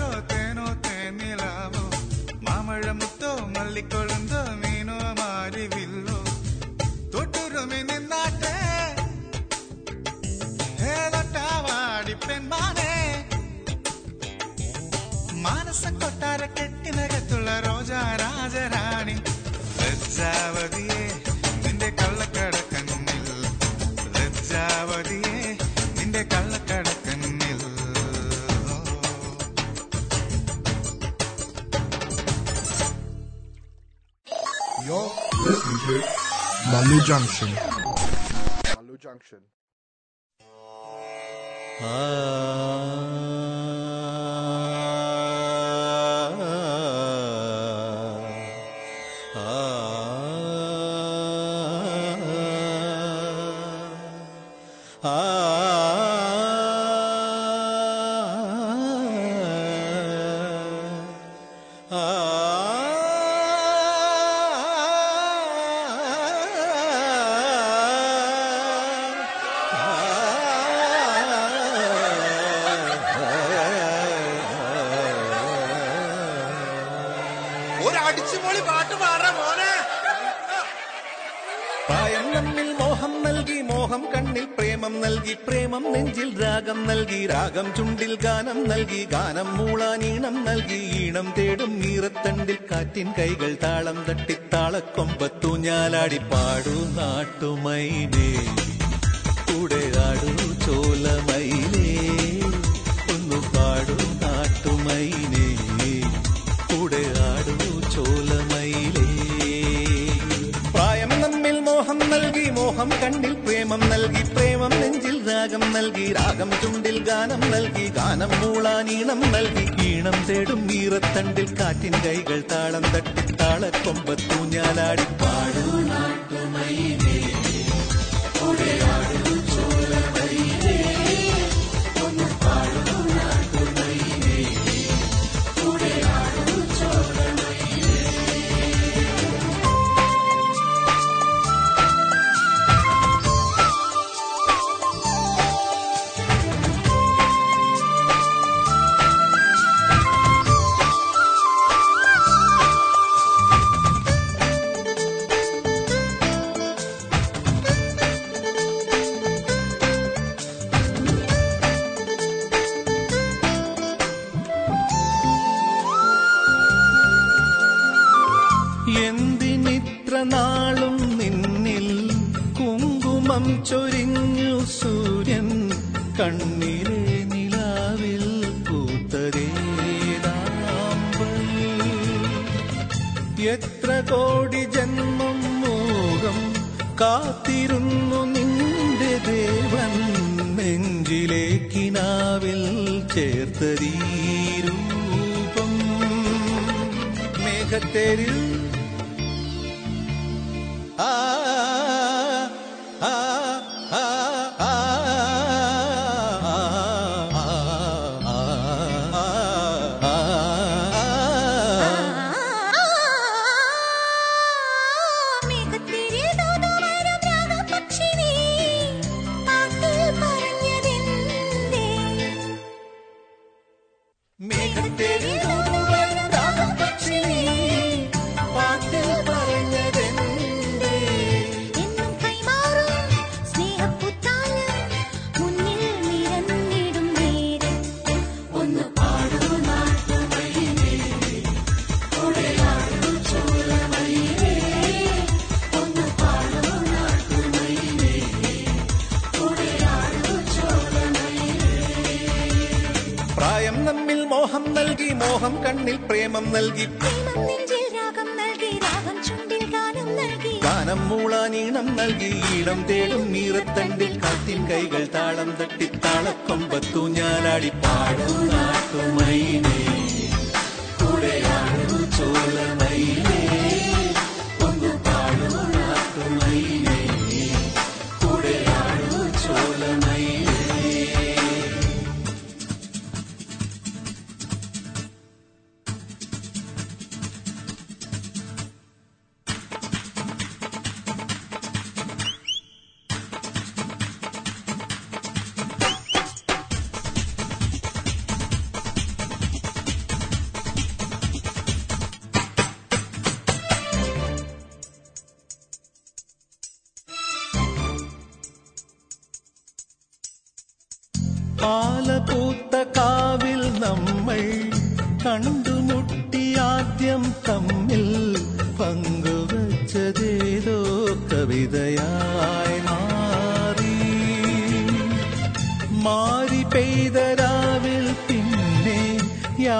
[0.00, 1.82] ತೇನೋ ತೇನೋ ತೇನಿಲಾವೋ
[2.46, 6.18] ಮಾಮಳ ಮುತ್ತೋ ಮಲ್ಲಿಕೊಳುಂದೋ ಮೀನೋ ಮಾರಿವಿಲ್ಲೋ
[7.12, 8.54] ತೊಟ್ಟುರುಮಿ ನಿನ್ನಾಟೆ
[10.80, 12.88] ಹೇಳೊಟ್ಟಾವಾಡಿ ಪೆನ್ಮಾನೆ
[15.44, 19.16] ಮಾನಸ ಕೊಟ್ಟಾರ ಕೆಟ್ಟಿನಗೆ ತುಳ ರೋಜಾ ರಾಜರಾಣಿ
[19.80, 20.79] ಲಜ್ಜಾವತಿ
[36.90, 37.69] New Junction.
[87.52, 95.50] രാഗം ചുണ്ടിൽ ഗാനം നൽകി ഗാനം മൂളാനീണം നൽകി ഈണം തേടും നീറത്തണ്ടിൽ കാറ്റിൻ കൈകൾ താളം തട്ടി താളക്കൊമ്പത്തു
[95.64, 98.28] ഞാലാടി പാടൂ നാട്ടുമൈനേ
[115.52, 122.84] രാഗം നൽകി രാഗം ചുണ്ടിൽ ഗാനം നൽകി ഗാനം മൂളാനീണം നൽകി ഈണം തേടും ഈറത്തണ്ടിൽ കാറ്റിൻ കൈകൾ താളം
[122.94, 125.64] തട്ടി താളക്കൊമ്പത്തൂഞ്ഞാലാടി പാടൂ.
[225.00, 225.39] てる
[256.60, 256.86] നൽകി.
[260.62, 264.09] ഗാനം മൂളാനീണം നൽകി ഈണം തേടും നീറത്തണ്ടിൽ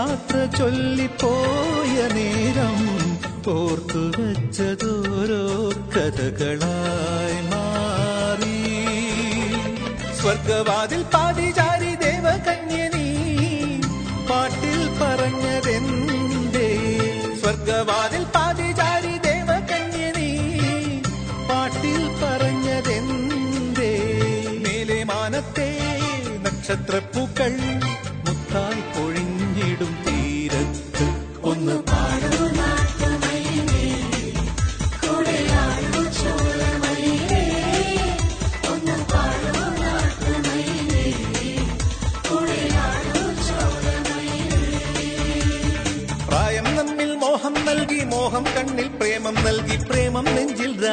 [0.01, 2.77] യാത്ര ചൊല്ലിപ്പോയ നേരം
[3.49, 5.41] ഓർത്തു വെച്ചതോരോ
[5.95, 8.57] കഥകളായി മാറി.
[10.21, 13.09] സ്വർഗവാതിൽ പാതിചാരി ദേവകന്യനീ
[14.31, 16.69] പാട്ടിൽ പറഞ്ഞതെന്തേ?
[17.43, 20.31] സ്വർഗവാതിൽ പാതിചാരി ദേവകന്യനീ
[21.51, 23.93] പാട്ടിൽ പറഞ്ഞതെന്തേ?
[24.67, 25.71] മേലെ മാനത്തെ
[26.43, 27.55] നക്ഷത്രപ്പൂക്കൾ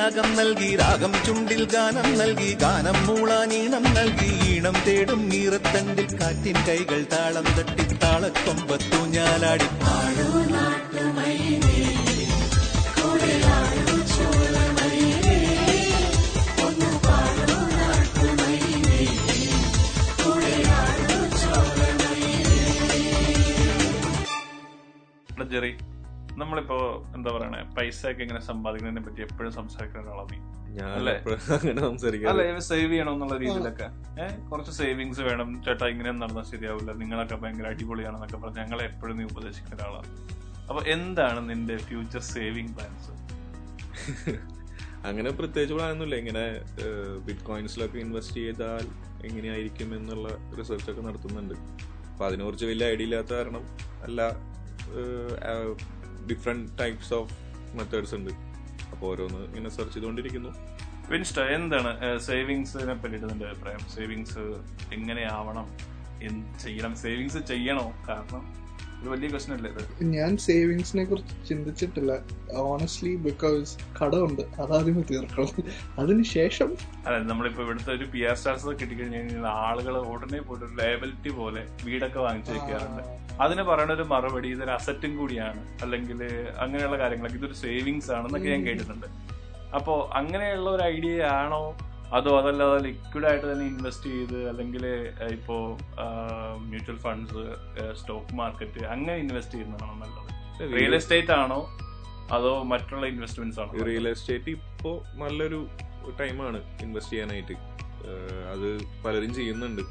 [0.07, 7.47] രാഗം നൽകി രാഗം ചുണ്ടിൽ ഗാനം നൽകി ഗാനം മൂളാനീണം നൽകി ഈണം തേടും ഈറത്തണ്ടിൽ കാറ്റിൻ കൈകൾ താളം
[7.57, 9.67] തട്ടി താളക്കൊമ്പത്തു ഞാലാടി.
[25.51, 25.71] ജെറി
[26.41, 26.78] നമ്മളിപ്പോ
[27.15, 30.39] എന്താ പറയണേ പൈസ ഒക്കെ എങ്ങനെ സമ്പാദിക്കുന്നതിനെ പറ്റി എപ്പോഴും സംസാരിക്കുന്ന ഒരാളാണ് നീ.
[30.97, 31.13] അല്ലേ.
[32.69, 33.88] സേവ് ചെയ്യണം എന്നുള്ള രീതിയിലൊക്കെ.
[34.23, 35.50] ഏഹ് കുറച്ച് സേവിങ്സ് വേണം.
[35.65, 40.12] ചേട്ടാ ഇങ്ങനെ നടന്നാൽ ശരിയാവില്ല നിങ്ങളൊക്കെ ഭയങ്കര അടിപൊളിയാണെന്നൊക്കെ പറഞ്ഞ് ഞങ്ങളെ എപ്പോഴും നീ ഉപദേശിക്കുന്ന ഒരാളാണ്.
[40.69, 43.13] അപ്പൊ എന്താണ് നിന്റെ ഫ്യൂച്ചർ സേവിങ് പ്ലാൻസ്
[45.08, 46.45] അങ്ങനെ പ്രത്യേകിച്ച് പ്ലാനൊന്നുമില്ല ഇങ്ങനെ
[47.28, 48.86] ബിറ്റ് കോയിൻസിലൊക്കെ ഇൻവെസ്റ്റ് ചെയ്താൽ
[49.28, 50.28] എങ്ങനെയായിരിക്കും എന്നുള്ള
[50.60, 51.56] റിസർച്ച് ഒക്കെ നടത്തുന്നുണ്ട്.
[52.12, 53.63] അപ്പൊ അതിനെക്കുറിച്ച് വലിയ ഐഡിയ ഇല്ലാത്ത കാരണം
[54.08, 54.21] അല്ല
[56.29, 57.33] ഡിഫറെന്റ് ടൈപ്സ് ഓഫ്
[57.75, 58.29] മെത്തേഡ്സ് ഉണ്ട്.
[58.91, 60.49] അപ്പോൾ ഓരോന്ന് ഇങ്ങനെ സെർച്ച് ചെയ്തുകൊണ്ടിരിക്കുന്നു.
[61.09, 63.79] വിൻസ്റ്റ എന്താണ് സേവിങ്സിനെ പറ്റിയിട്ട് നിന്റെ അഭിപ്രായം?
[63.79, 64.39] സേവിങ്സ്
[64.93, 65.77] എങ്ങനെയാവണം?
[66.59, 66.95] ചെയ്യണം?
[66.95, 67.93] സേവിങ്സ് ചെയ്യണോ?
[68.09, 68.66] കാരണം
[69.01, 69.71] ഒരു വലിയ ക്വസ്റ്റൻ അല്ലേ
[70.15, 72.12] ഞാൻ സേവിങ്സിനെ കുറിച്ച് ചിന്തിച്ചിട്ടില്ല
[72.53, 74.41] ഓണസ്റ്റ്ലി ബിക്കോസ് കടമുണ്ട്.
[74.62, 75.49] അതാദ്യമേ തീർക്കണം.
[75.99, 76.69] അതിനുശേഷം
[77.07, 81.63] അതെ നമ്മളിപ്പോ ഇവിടുത്തെ ഒരു പി ആർ സ്റ്റാർസ് കിട്ടിക്കഴിഞ്ഞാൽ കഴിഞ്ഞാൽ ആളുകൾ ഉടനെ പോയിട്ട് ലേബലിറ്റി ലയബിലിറ്റി പോലെ
[81.83, 83.03] വീടൊക്കെ വാങ്ങിച്ചു വെക്കാറുണ്ട്.
[83.41, 85.62] അതിന് പറയുന്ന ഒരു മറുപടി ഇതൊരു അസറ്റും കൂടിയാണ്.
[85.81, 86.19] അല്ലെങ്കിൽ
[86.57, 89.07] അങ്ങനെയുള്ള കാര്യങ്ങളൊക്കെ ഇതൊരു സേവിങ്സ് ആണെന്നൊക്കെ ഞാൻ കേട്ടിട്ടുണ്ട്.
[89.75, 91.62] അപ്പോ അങ്ങനെയുള്ള ഒരു ഐഡിയ ആണോ
[92.13, 94.85] അതോ അതല്ലാതെ ലിക്വിഡ് ആയിട്ട് തന്നെ ഇൻവെസ്റ്റ് ചെയ്ത് അല്ലെങ്കിൽ
[95.31, 95.77] ഇപ്പോ
[96.57, 97.43] മ്യൂച്വൽ ഫണ്ട്സ്
[97.99, 100.73] സ്റ്റോക്ക് മാർക്കറ്റ് അങ്ങനെ ഇൻവെസ്റ്റ് ചെയ്യുന്നതാണോ നല്ലത്?
[100.75, 101.59] റിയൽ എസ്റ്റേറ്റ് ആണോ?
[102.31, 103.83] അതോ മറ്റുള്ള ഇൻവെസ്റ്റ്മെന്റ്സ് ആണോ?
[103.85, 105.67] റിയൽ എസ്റ്റേറ്റ് ഇപ്പോ നല്ലൊരു
[106.19, 107.53] ടൈമാണ് ഇൻവെസ്റ്റ് ചെയ്യാനായിട്ട്.
[108.53, 109.81] അത് പലരും ചെയ്യുന്നുണ്ട്.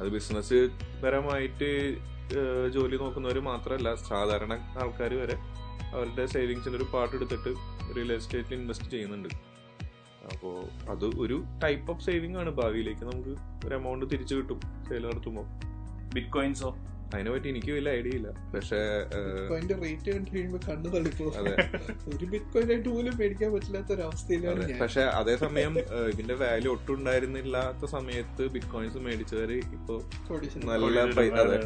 [0.00, 0.70] അത് ബിസിനസ്
[1.04, 1.96] പരമായിട്ട്
[2.68, 5.36] ജോലി നോക്കുന്നവർ മാത്രമല്ല സാധാരണ ആൾക്കാർ വരെ
[5.94, 7.48] അവരുടെ സേവിങ്സിന്റെ ഒരു പാർട്ട് എടുത്തിട്ട്
[7.96, 9.28] റിയൽ എസ്റ്റേറ്റിൽ ഇൻവെസ്റ്റ് ചെയ്യുന്നുണ്ട്.
[10.28, 10.56] അപ്പോൾ
[10.90, 13.34] അത് ഒരു ടൈപ്പ് ഓഫ് സേവിങ് ആണ് ഭാവിയിലേക്ക് നമുക്ക്
[13.66, 15.46] ഒരു എമൗണ്ട് തിരിച്ചു കിട്ടും സെയിൽ നടത്തുമ്പോൾ
[16.14, 16.70] ബിറ്റ് കോയിൻസോ
[17.12, 18.30] അതിനെ പറ്റി എനിക്ക് വലിയ ഐഡിയ ഇല്ല.
[18.54, 18.78] പക്ഷേ
[19.82, 21.52] റേറ്റ് കണ്ടു കഴിയുമ്പോ കണ്ണു തള്ളിപ്പോ അതെ.
[22.08, 24.66] ഒരു ബിറ്റ് കോയിൻ ആയിട്ട് പോലും മേടിക്കാൻ പറ്റില്ലാത്ത ഒരു അവസ്ഥയിലാണ് അതെ.
[24.72, 24.80] ഞാൻ.
[24.80, 25.74] പക്ഷെ അതേസമയം
[26.12, 29.96] ഇതിന്റെ വാല്യൂ ഒട്ടും ഉണ്ടായിരുന്നില്ലാത്ത സമയത്ത് ബിറ്റ് കോയിൻസ് മേടിച്ചവര് ഇപ്പൊ
[30.66, 31.00] നല്ല
[31.40, 31.58] അതെ.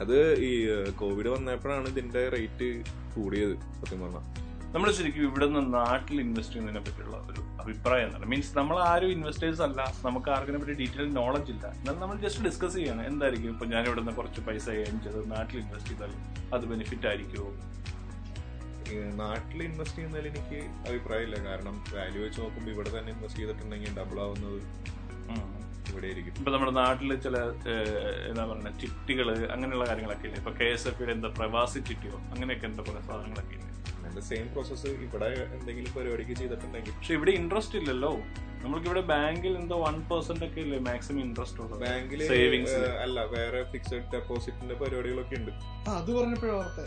[0.00, 0.52] അത് ഈ
[0.96, 2.70] കോവിഡ് വന്നപ്പോഴാണ് ഇതിന്റെ റേറ്റ്
[3.14, 4.26] കൂടിയത് സത്യം പറഞ്ഞാൽ
[4.74, 9.80] നമ്മൾ ശരിക്കും ഇവിടെ നിന്ന് നാട്ടിൽ ഇൻവെസ്റ്റ് ചെയ്യുന്നതിനെ പറ്റിയുള്ള ഒരു അഭിപ്രായം മീൻസ് നമ്മൾ ആരും ഇൻവെസ്റ്റേഴ്സ് അല്ല.
[10.06, 11.66] നമുക്ക് ആർക്കിനെ പറ്റി ഡീറ്റെയിൽ നോളജ് ഇല്ല.
[11.80, 13.04] എന്നാൽ നമ്മൾ ജസ്റ്റ് ഡിസ്കസ് ചെയ്യണം.
[13.10, 16.14] എന്തായിരിക്കും ഇപ്പൊ ഞാൻ ഇവിടെ നിന്ന് കുറച്ച് പൈസ ഏൺ ചെയ്ത് നാട്ടിൽ ഇൻവെസ്റ്റ് ചെയ്താൽ
[16.56, 17.50] അത് ബെനിഫിറ്റ് ആയിരിക്കുമോ
[19.20, 20.58] നാട്ടിൽ ഇൻവെസ്റ്റ് ചെയ്യുന്നതിൽ എനിക്ക്
[20.88, 21.36] അഭിപ്രായമില്ല.
[21.46, 24.58] കാരണം വാല്യൂ വെച്ച് നോക്കുമ്പോൾ ഇവിടെ തന്നെ ഇൻവെസ്റ്റ് ചെയ്തിട്ടുണ്ടെങ്കിൽ ഡബിൾ ആവുന്നത്
[25.90, 27.36] ഇവിടെ ആയിരിക്കും ഇപ്പൊ നമ്മുടെ നാട്ടിൽ ചില
[28.30, 30.38] എന്താ പറയുക ചിട്ടികൾ അങ്ങനെയുള്ള കാര്യങ്ങളൊക്കെ ഇല്ലേ?
[30.42, 32.16] ഇപ്പൊ കെ എസ് എഫ് എന്താ പ്രവാസി ചിട്ടിയോ?
[32.34, 33.71] അങ്ങനെയൊക്കെ എന്താ പറയുക സാധനങ്ങളൊക്കെ ഇല്ലേ?
[34.12, 36.92] അതിന്റെ സെയിം പ്രോസസ്സ് ഇവിടെ എന്തെങ്കിലും പരിപാടിക്ക് ചെയ്തിട്ടുണ്ടെങ്കിൽ.
[36.96, 38.10] പക്ഷെ ഇവിടെ ഇൻട്രസ്റ്റ് ഇല്ലല്ലോ.
[38.62, 41.80] നമ്മൾക്ക് ഇവിടെ ബാങ്കിൽ എന്തോ വൺ പെർസെന്റ് ഒക്കെ ഇല്ലേ മാക്സിമം ഇൻട്രസ്റ്റ് ഉള്ളത്?
[41.84, 45.50] ബാങ്കിൽ സേവിങ്സ് അല്ല വേറെ ഫിക്സഡ് ഡെപ്പോസിറ്റിന്റെ പരിപാടികളൊക്കെ ഉണ്ട്.
[45.96, 46.84] അത് പറഞ്ഞപ്പോഴത്തെ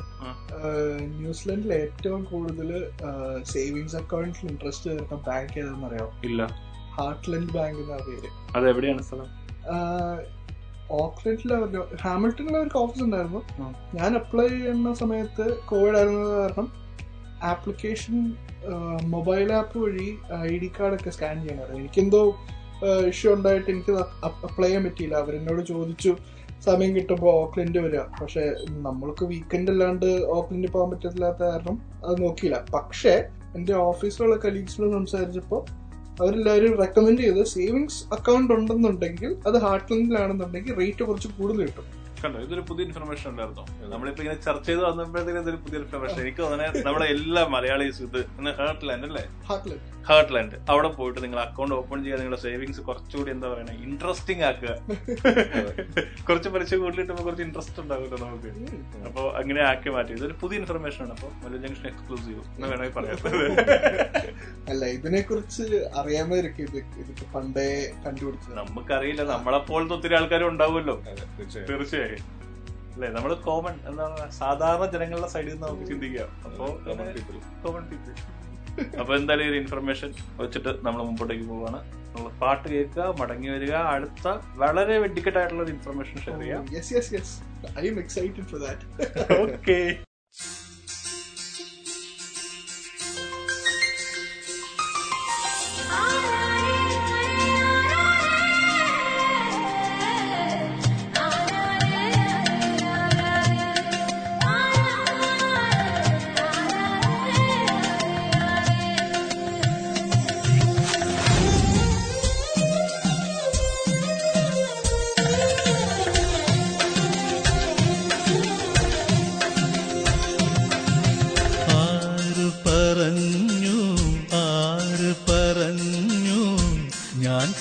[1.18, 2.70] ന്യൂസിലൻഡിൽ ഏറ്റവും കൂടുതൽ
[3.54, 6.42] സേവിങ്സ് അക്കൗണ്ടിൽ ഇൻട്രസ്റ്റ് വരുന്ന ബാങ്ക് ഏതെന്ന് അറിയാം ഇല്ല.
[7.00, 8.32] ഹാർട്ട്ലൻഡ് ബാങ്ക് എന്നാ പേര്.
[8.56, 9.30] അത് എവിടെയാണ് സ്ഥലം
[11.04, 11.52] ഓക്ലൻഡിൽ
[12.02, 13.40] ഹാമിൽട്ടണിൽ അവർക്ക് ഓഫീസ് ഉണ്ടായിരുന്നു.
[14.00, 16.68] ഞാൻ അപ്ലൈ ചെയ്യുന്ന സമയത്ത് കോവിഡ് ആയിരുന്നത് കാരണം
[17.52, 18.18] ആപ്ലിക്കേഷൻ
[19.14, 20.08] മൊബൈൽ ആപ്പ് വഴി
[20.52, 22.22] ഐ ഡി കാർഡൊക്കെ സ്കാൻ ചെയ്യണമായിരുന്നു എനിക്കെന്തോ
[23.12, 23.94] ഇഷ്യൂ ഉണ്ടായിട്ട് എനിക്ക്
[24.48, 25.16] അപ്ലൈ ചെയ്യാൻ പറ്റിയില്ല.
[25.24, 26.12] അവരെന്നോട് ചോദിച്ചു
[26.66, 28.44] സമയം കിട്ടുമ്പോൾ ഓക്ലൻഡ് വരിക പക്ഷെ
[28.86, 32.58] നമ്മൾക്ക് വീക്കെൻഡ് അല്ലാണ്ട് ഓക്ലൻഡിൽ പോകാൻ പറ്റത്തില്ലാത്ത കാരണം അത് നോക്കിയില്ല.
[32.76, 33.16] പക്ഷേ
[33.56, 35.62] എന്റെ ഓഫീസിലുള്ള കലീഗ്സിനോട് സംസാരിച്ചപ്പോൾ
[36.22, 41.88] അവരെല്ലാവരും റെക്കമെൻഡ് ചെയ്ത് സേവിങ്സ് അക്കൗണ്ട് ഉണ്ടെന്നുണ്ടെങ്കിൽ അത് ഹാർട്ട്ലൻഡിലാണെന്നുണ്ടെങ്കിൽ റേറ്റ് കുറച്ച് കൂടുതൽ കിട്ടും.
[42.26, 42.40] കണ്ടോ?
[42.48, 43.66] ഇതൊരു പുതിയ ഇൻഫർമേഷൻ ഉണ്ടായിരുന്നോ.
[43.94, 48.20] നമ്മളിപ്പോ ഇങ്ങനെ ചർച്ച ചെയ്ത് വന്നപ്പോഴത്തേക്കും ഇതൊരു പുതിയ ഇൻഫർമേഷൻ എനിക്ക് തോന്നുന്നത് നമ്മുടെ എല്ലാ മലയാളീസ് ഇത്
[48.62, 49.26] ഹേർട്ട്ലാൻഡ് അല്ലേ?
[50.10, 54.74] ഹാർട്ട്ലൻഡ് അവിടെ പോയിട്ട് നിങ്ങൾ അക്കൗണ്ട് ഓപ്പൺ ചെയ്യുക നിങ്ങളുടെ സേവിങ്സ് കുറച്ചുകൂടി എന്താ പറയുക ഇൻട്രസ്റ്റിംഗ് ആക്കുക.
[56.28, 58.52] കുറച്ച് പലിശ കൂടുതലിട്ടുമ്പോ കുറച്ച് ഇൻട്രസ്റ്റ് ഉണ്ടാകുമല്ലോ നമുക്ക്.
[59.08, 60.14] അപ്പൊ അങ്ങനെ ആക്കി മാറ്റി.
[60.20, 61.14] ഇതൊരു പുതിയ ഇൻഫർമേഷൻ ആണ്.
[61.16, 63.18] അപ്പൊ മലു ജംഗ്ഷൻ എക്സ്ക്ലൂസീവ് എന്ന് വേണമെങ്കിൽ പറയാം.
[64.72, 65.66] അല്ല ഇതിനെ കുറിച്ച്
[66.02, 66.70] അറിയാമായിരിക്കും
[67.02, 67.68] ഇത് പണ്ടേ
[68.06, 69.24] കണ്ടുപിടിച്ചത് നമുക്കറിയില്ല.
[69.34, 70.96] നമ്മളെപ്പോലത്തെ ഒത്തിരി ആൾക്കാരും ഉണ്ടാവുമല്ലോ.
[71.72, 72.15] തീർച്ചയായും.
[72.94, 73.10] അല്ലെ?
[73.10, 76.30] നമ്മൾ കോമൺ എന്താണ് സാധാരണ ജനങ്ങളുടെ സൈഡിൽ നിന്ന് നമുക്ക് ചിന്തിക്കാം.
[76.46, 76.66] അപ്പോ
[77.64, 78.16] കോമൺ പീപ്പിൾ
[79.02, 81.80] അപ്പൊ എന്തായാലും ഒരു ഇൻഫർമേഷൻ വെച്ചിട്ട് നമ്മൾ മുമ്പോട്ടേക്ക് പോവാണ്.
[82.16, 84.28] നമ്മൾ പാട്ട് കേൾക്കുക മടങ്ങി വരിക അടുത്ത
[84.62, 86.66] വളരെ വെഡിക്കറ്റ് ആയിട്ടുള്ള ഒരു ഇൻഫർമേഷൻ ഷെയർ ചെയ്യാം.
[88.52, 88.86] ഫോർ ദാറ്റ്
[89.44, 89.78] ഓക്കെ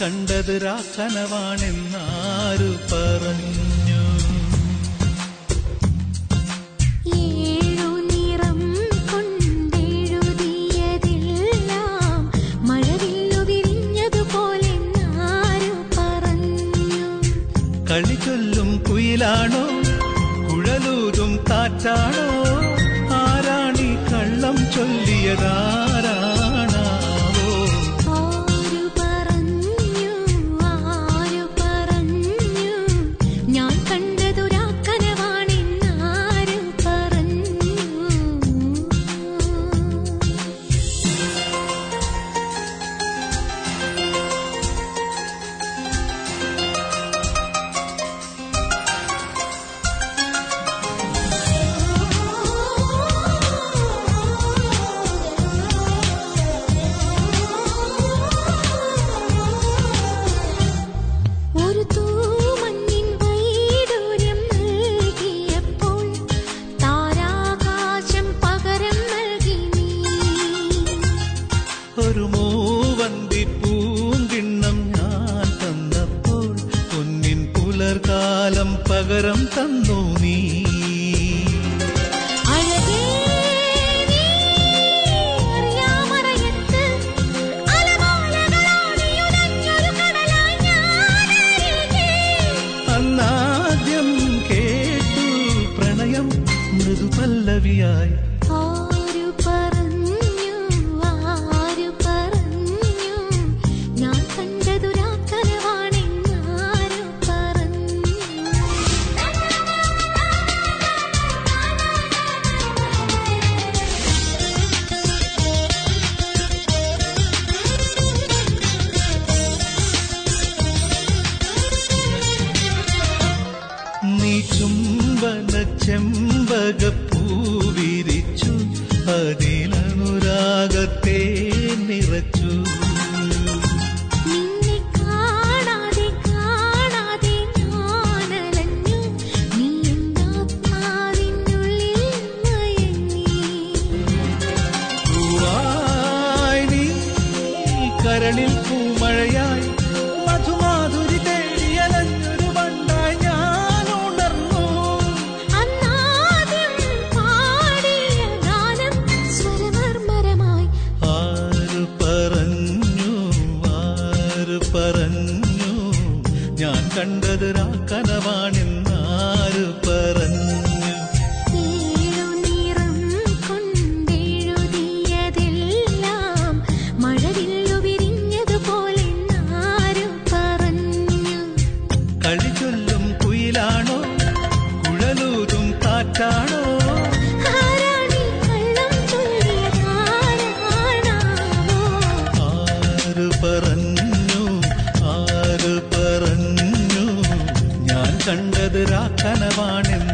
[0.05, 3.65] കണ്ടത് രാക്കനവാണെന്നാരു പറഞ്ഞു.
[18.91, 19.67] കുയിലാണോ?
[20.51, 22.29] കുഴലൂതും കാറ്റാണോ?
[23.15, 25.84] ആരാണി കള്ളം ചൊല്ലിയതാരാണാവോ
[79.17, 80.04] நகரம் தந்தோ
[182.25, 183.97] കളി ചൊല്ലും കുയിലാണോ?
[184.85, 186.61] കുഴലൂതും കാറ്റാണോ?
[187.53, 189.91] ആരാണി കള്ളം ചൊല്ലിയതാരാണാവോ
[192.49, 194.43] ആര് പറഞ്ഞു?
[195.15, 197.07] ആര് പറഞ്ഞു?
[197.91, 200.14] ഞാൻ കണ്ടത് രാക്കനവാണെന്നാര്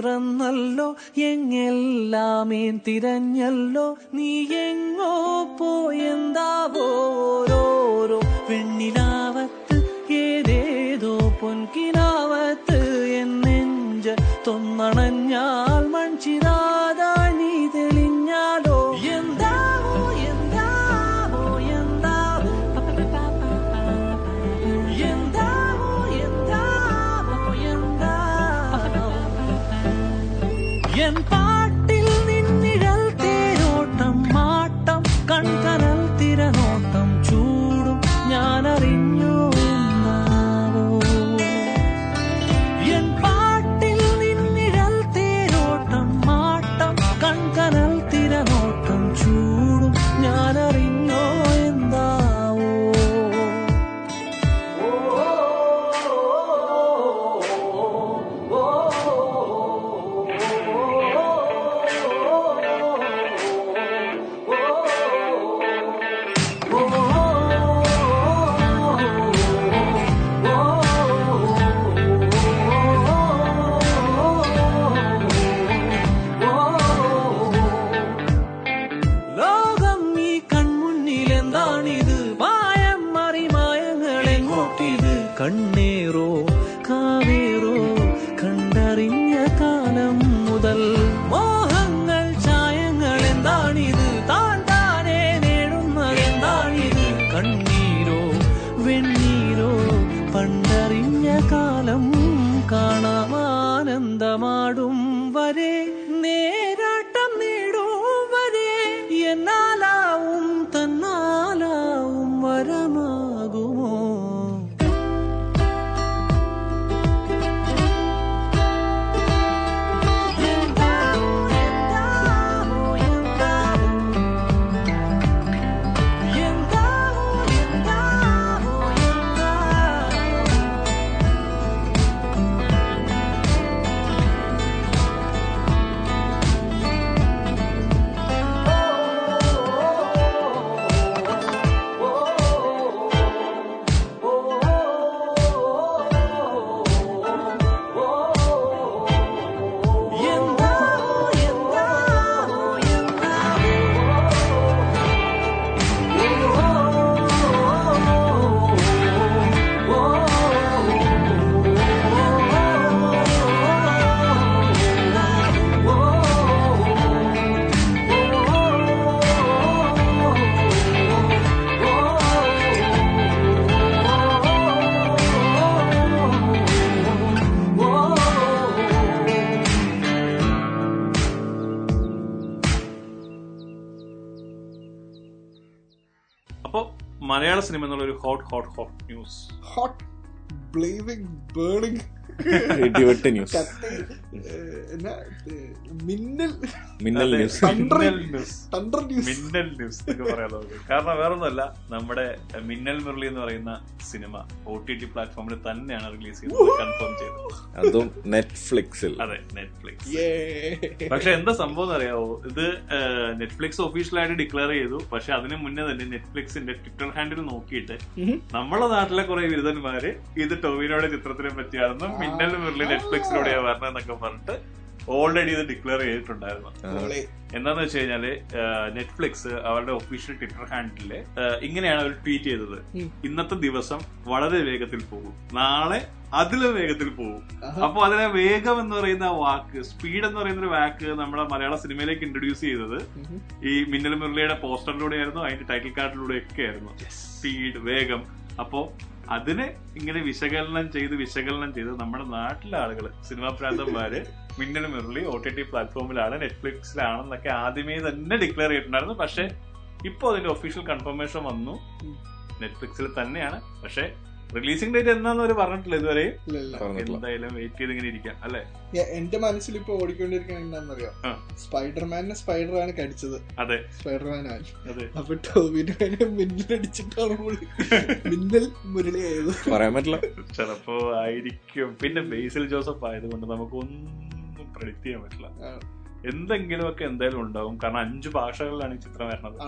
[0.00, 0.86] പിറന്നല്ലോ
[1.22, 3.84] എങ്ങെല്ലാമേൻ തിരഞ്ഞല്ലോ
[4.14, 4.28] നീ
[4.60, 5.10] എങ്ങോ
[5.58, 6.60] പോയെന്താവോരോരോ
[8.48, 9.76] പെണ്ണിനാവത്ത്
[10.20, 12.78] ഏതേതോ പൊൻകിനാവത്ത്
[13.18, 14.14] എന്നെഞ്ച്
[14.92, 15.34] നെഞ്ച
[188.29, 190.03] സിനിമ എന്നുള്ള ഒരു hot hot hot news hot
[190.71, 192.01] blazing burning
[192.79, 193.53] ഇടിവെട്ട് news.
[196.08, 196.52] മിന്നൽ.
[197.04, 197.58] മിന്നൽ ന്യൂസ്.
[198.30, 198.50] news.
[199.10, 199.28] ന്യൂസ്.
[199.28, 202.26] മിന്നൽ ന്യൂസ് എന്നൊക്കെ പറയാം നമുക്ക് കാരണം വേറൊന്നുമല്ല നമ്മുടെ
[202.68, 203.72] മിന്നൽ മുരളി എന്ന് പറയുന്ന
[204.10, 204.34] സിനിമ
[204.66, 210.26] ഒ ടി ടി പ്ലാറ്റ്ഫോമിൽ തന്നെയാണ് റിലീസ് ചെയ്തത് കൺഫേം ചെയ്തത് അതും നെറ്റ്ഫ്ലിക്സിൽ അതെ നെറ്റ്ഫ്ലിക്സ്
[211.12, 212.28] പക്ഷെ എന്താ സംഭവം എന്ന് അറിയാവോ?
[212.50, 212.64] ഇത്
[213.40, 214.98] നെറ്റ്ഫ്ലിക്സ് ഒഫീഷ്യലായിട്ട് ഡിക്ലെയർ ചെയ്തു.
[215.12, 217.96] പക്ഷെ അതിന് മുന്നേ തന്നെ നെറ്റ്ഫ്ലിക്സിന്റെ ട്വിറ്റർ ഹാൻഡിൽ നോക്കിയിട്ട്
[218.54, 220.10] നമ്മളെ നാട്ടിലെ കുറെ ബിരുദന്മാര്
[220.44, 226.70] ഇത് ടോവിനോടെ ചിത്രത്തിനെ പറ്റിയാണെന്നും മിന്നൽ മുരളി നെറ്റ്ഫ്ലിക്സിലൂടെയാ വരണമെന്നൊക്കെ പറഞ്ഞിട്ട് ഓൾറെഡി ഇത് ഡിക്ലെയർ ചെയ്തിട്ടുണ്ടായിരുന്നു.
[227.56, 228.24] എന്താന്ന് വെച്ച് കഴിഞ്ഞാൽ
[228.96, 231.12] നെറ്റ്ഫ്ലിക്സ് അവരുടെ ഒഫീഷ്യൽ ട്വിറ്റർ ഹാൻഡിൽ
[231.66, 232.78] ഇങ്ങനെയാണ് അവർ ട്വീറ്റ് ചെയ്തത്.
[233.24, 235.32] ഇന്നത്തെ ദിവസം വളരെ വേഗത്തിൽ പോകും.
[235.52, 236.00] നാളെ
[236.34, 237.42] അതിലും വേഗത്തിൽ പോകും.
[237.84, 242.60] അപ്പൊ അതിലെ വേഗം എന്ന് പറയുന്ന വാക്ക് സ്പീഡ് എന്ന് പറയുന്ന ഒരു വാക്ക് നമ്മുടെ മലയാള സിനിമയിലേക്ക് ഇൻട്രൊഡ്യൂസ്
[242.60, 242.98] ചെയ്തത്
[243.70, 246.92] ഈ മിന്നൽ മുരളിയുടെ പോസ്റ്ററിലൂടെ ആയിരുന്നു അതിന്റെ ടൈറ്റിൽ കാർഡിലൂടെ ഒക്കെ ആയിരുന്നു.
[247.20, 248.22] സ്പീഡ് വേഗം.
[248.60, 248.80] അപ്പോ
[249.30, 254.20] അതിനെ ഇങ്ങനെ വിശകലനം ചെയ്ത് വിശകലനം ചെയ്ത് നമ്മുടെ നാട്ടിലെ ആളുകൾ സിനിമാ പ്രാന്തന്മാര്
[254.60, 259.14] Minnal Murali O T T പ്ലാറ്റ്ഫോമിലാണ് നെറ്റ്ഫ്ലിക്സിലാണെന്നൊക്കെ ആദ്യമേ തന്നെ ഡിക്ലെയർ ചെയ്തിട്ടുണ്ടായിരുന്നു.
[259.14, 259.44] പക്ഷെ
[260.04, 261.74] ഇപ്പൊ അതിന്റെ ഒഫീഷ്യൽ കൺഫർമേഷൻ വന്നു.
[262.62, 263.58] നെറ്റ്ഫ്ലിക്സിൽ തന്നെയാണ്.
[263.82, 264.04] പക്ഷെ
[264.56, 266.24] റിലീസിംഗ് ഡേറ്റ് എന്നാന്ന് അവർ പറഞ്ഞിട്ടില്ല ഇതുവരെ.
[266.48, 266.76] ഇല്ല, ഇല്ല.
[267.00, 268.62] എന്തായാലും വെയിറ്റ് ചെയ്ത് ഇങ്ങനെ ഇരിക്കാം അല്ലെ?
[268.98, 271.10] എന്റെ മനസ്സിൽ ഇപ്പൊ ഓടിക്കൊണ്ടിരിക്കുന്നത് എന്താണെന്നറിയോ?
[271.56, 273.36] സ്പൈഡർമാനെ സ്പൈഡറാണ് കടിച്ചത്.
[273.58, 273.78] അതെ.
[273.98, 275.06] സ്പൈഡർമാനാണ് അതെ.
[275.18, 277.66] അപ്പൊ ടോവിനോനെ മിന്നലടിച്ചിട്ടാണ് മുരളി
[278.28, 279.70] മിന്നൽ മുരളിയായത്.
[279.70, 280.20] പറയാൻ പറ്റില്ല.
[280.56, 281.96] ചിലപ്പോ ആയിരിക്കും.
[282.02, 284.30] പിന്നെ ബേസിൽ ജോസഫ് ആയതുകൊണ്ട് നമുക്കൊന്നും
[284.74, 285.46] പ്രെഡിക്ട് ചെയ്യാൻ പറ്റില്ല.
[286.26, 287.78] എന്തെങ്കിലുമൊക്കെ എന്തായാലും ഉണ്ടാവും.
[287.84, 289.60] കാരണം അഞ്ചു ഭാഷകളിലാണ് ഈ ചിത്രം വരുന്നത്.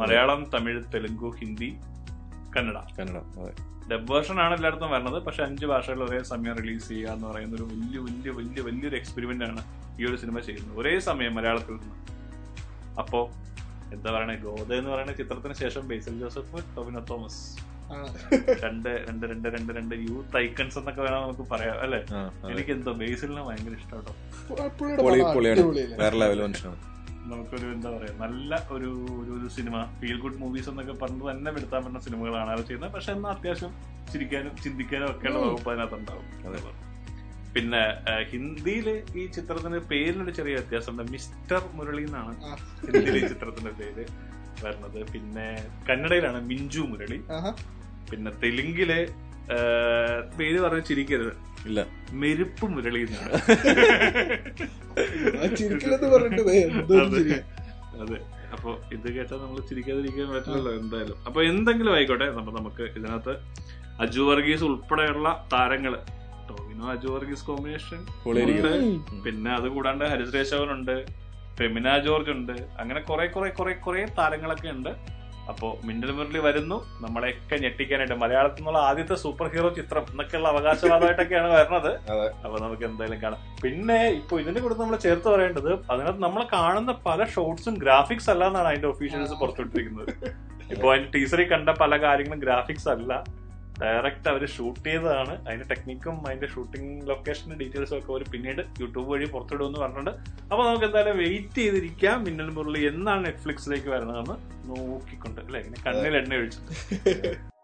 [0.00, 1.70] മലയാളം തമിഴ് തെലുങ്കു ഹിന്ദി
[2.56, 2.78] കന്നഡ.
[2.98, 3.75] കന്നഡ അതെ.
[3.90, 7.62] ഡബ് വേർഷൻ ആണ് എല്ലായിടത്തും വരുന്നത് പക്ഷെ അഞ്ച് ഭാഷകളിൽ ഒരേ സമയം റിലീസ് ചെയ്യുക എന്ന് പറയുന്ന ഒരു
[7.62, 9.62] വലിയ വലിയ വലിയ വലിയൊരു എക്സ്പെരിമെന്റ് ആണ്
[10.00, 10.78] ഈ ഒരു സിനിമ ചെയ്യുന്നത്.
[10.78, 11.94] ഒരേ സമയം മലയാളത്തിൽ നിന്ന്.
[12.98, 13.30] അപ്പോ
[13.92, 14.36] എന്താ പറയണേ?
[14.36, 17.40] ഗോദ എന്ന് പറയുന്ന ചിത്രത്തിന് ശേഷം ബേസിൽ ജോസഫ് ടോവിനോ തോമസ്.
[18.64, 22.00] രണ്ട് രണ്ട് രണ്ട് രണ്ട് രണ്ട് യൂത്ത് ഐക്കൺസ് എന്നൊക്കെ വേണം നമുക്ക് പറയാം അല്ലെ?
[22.52, 24.14] എനിക്ക് എന്തോ ബേസിലിനെ ഭയങ്കര ഇഷ്ടം കേട്ടോ.
[27.30, 28.90] നമുക്കൊരു എന്താ പറയാ നല്ല ഒരു
[29.34, 32.92] ഒരു സിനിമ ഫീൽ ഗുഡ് മൂവീസ് എന്നൊക്കെ പറഞ്ഞ് തന്നെ പെടുത്താൻ പറ്റുന്ന സിനിമകളാണ് അത് ചെയ്യുന്നത്.
[32.96, 33.72] പക്ഷെ എന്നാൽ അത്യാവശ്യം
[34.12, 36.26] ചിരിക്കാനും ചിന്തിക്കാനും ഒക്കെയുള്ള വകുപ്പ് അതിനകത്ത് ഉണ്ടാവും
[37.54, 37.82] പിന്നെ
[38.30, 38.88] ഹിന്ദിയിൽ
[39.20, 41.12] ഈ ചിത്രത്തിന് പേരിലൊരു ചെറിയ വ്യത്യാസമുണ്ട്.
[41.14, 42.32] മിസ്റ്റർ മുരളി എന്നാണ്
[42.86, 44.04] ഹിന്ദിയിലെ ഈ ചിത്രത്തിന്റെ പേര്
[44.64, 44.98] വരുന്നത്.
[45.12, 45.46] പിന്നെ
[45.88, 47.18] കന്നഡയിലാണ് മിഞ്ചു മുരളി.
[48.10, 49.00] പിന്നെ തെലുങ്കിലെ
[50.38, 51.32] പേര് പറഞ്ഞ ചിരിക്കരുത്.
[51.66, 51.86] ഇല്ല.
[52.12, 53.02] മെരുപ്പ് മുരളി
[58.02, 58.18] അതെ.
[58.52, 61.16] അപ്പൊ ഇത് കേട്ടാൽ നമ്മൾ ചിരിക്കാതിരിക്കാൻ പറ്റില്ലല്ലോ എന്തായാലും.
[61.26, 63.34] അപ്പൊ എന്തെങ്കിലും ആയിക്കോട്ടെ നമ്മ നമുക്ക് ഇതിനകത്ത്
[64.00, 65.94] അജു വർഗീസ് ഉൾപ്പെടെയുള്ള താരങ്ങൾ.
[66.50, 68.06] ടോവിനോ അജു വർഗീസ് കോമ്പിനേഷൻ.
[69.24, 71.26] പിന്നെ അത് കൂടാണ്ട് ഹരിശ്രേഷവൻ ഉണ്ട്.
[71.58, 72.52] ഫെമിന ജോർജ് ഉണ്ട്.
[72.52, 74.88] അങ്ങനെ കുറെ കുറെ കുറെ കുറെ താരങ്ങളൊക്കെ ഉണ്ട്.
[75.50, 76.76] അപ്പോ മിന്നൽ മുരളി വരുന്നു.
[77.04, 81.90] നമ്മളെയൊക്കെ ഞെട്ടിക്കാനായിട്ട് മലയാളത്തിൽ നിന്നുള്ള ആദ്യത്തെ സൂപ്പർ ഹീറോ ചിത്രം എന്നൊക്കെയുള്ള അവകാശവാദമായിട്ടൊക്കെയാണ് വരുന്നത്.
[82.44, 83.40] അപ്പൊ നമുക്ക് എന്തായാലും കാണാം.
[83.64, 88.70] പിന്നെ ഇപ്പൊ ഇതിന്റെ കൂടെ നമ്മൾ ചേർത്ത് പറയേണ്ടത് അതിനകത്ത് നമ്മൾ കാണുന്ന പല ഷോർട്സും ഗ്രാഫിക്സ് അല്ല എന്നാണ്
[88.72, 90.12] അതിന്റെ ഒഫീഷ്യൽസ് പുറത്തുവിട്ടിരിക്കുന്നത്.
[90.74, 93.12] ഇപ്പൊ അതിന്റെ ടീച്ചറിൽ കണ്ട പല കാര്യങ്ങളും ഗ്രാഫിക്സ് അല്ല.
[93.82, 95.46] ഡയറക്റ്റ് അവർ ഷൂട്ട് ചെയ്തതാണ്.
[95.46, 100.10] അതിന്റെ ടെക്നിക്കും അതിന്റെ ഷൂട്ടിംഗ് ലൊക്കേഷന്റെ ഡീറ്റെയിൽസും ഒക്കെ അവർ പിന്നീട് യൂട്യൂബ് വഴി പുറത്തിടുമെന്ന് പറഞ്ഞിട്ടുണ്ട്.
[100.52, 102.24] അപ്പോൾ നമുക്ക് എന്തായാലും വെയിറ്റ് ചെയ്തിരിക്കാം.
[102.24, 104.36] മിന്നൽ മുരളി എന്നാണ് നെറ്റ്ഫ്ലിക്സിലേക്ക് വരുന്നതെന്ന്
[104.68, 105.62] നോക്കിക്കൊണ്ട് അല്ലെ?
[105.86, 106.32] കണ്ണിൽ എണ്ണ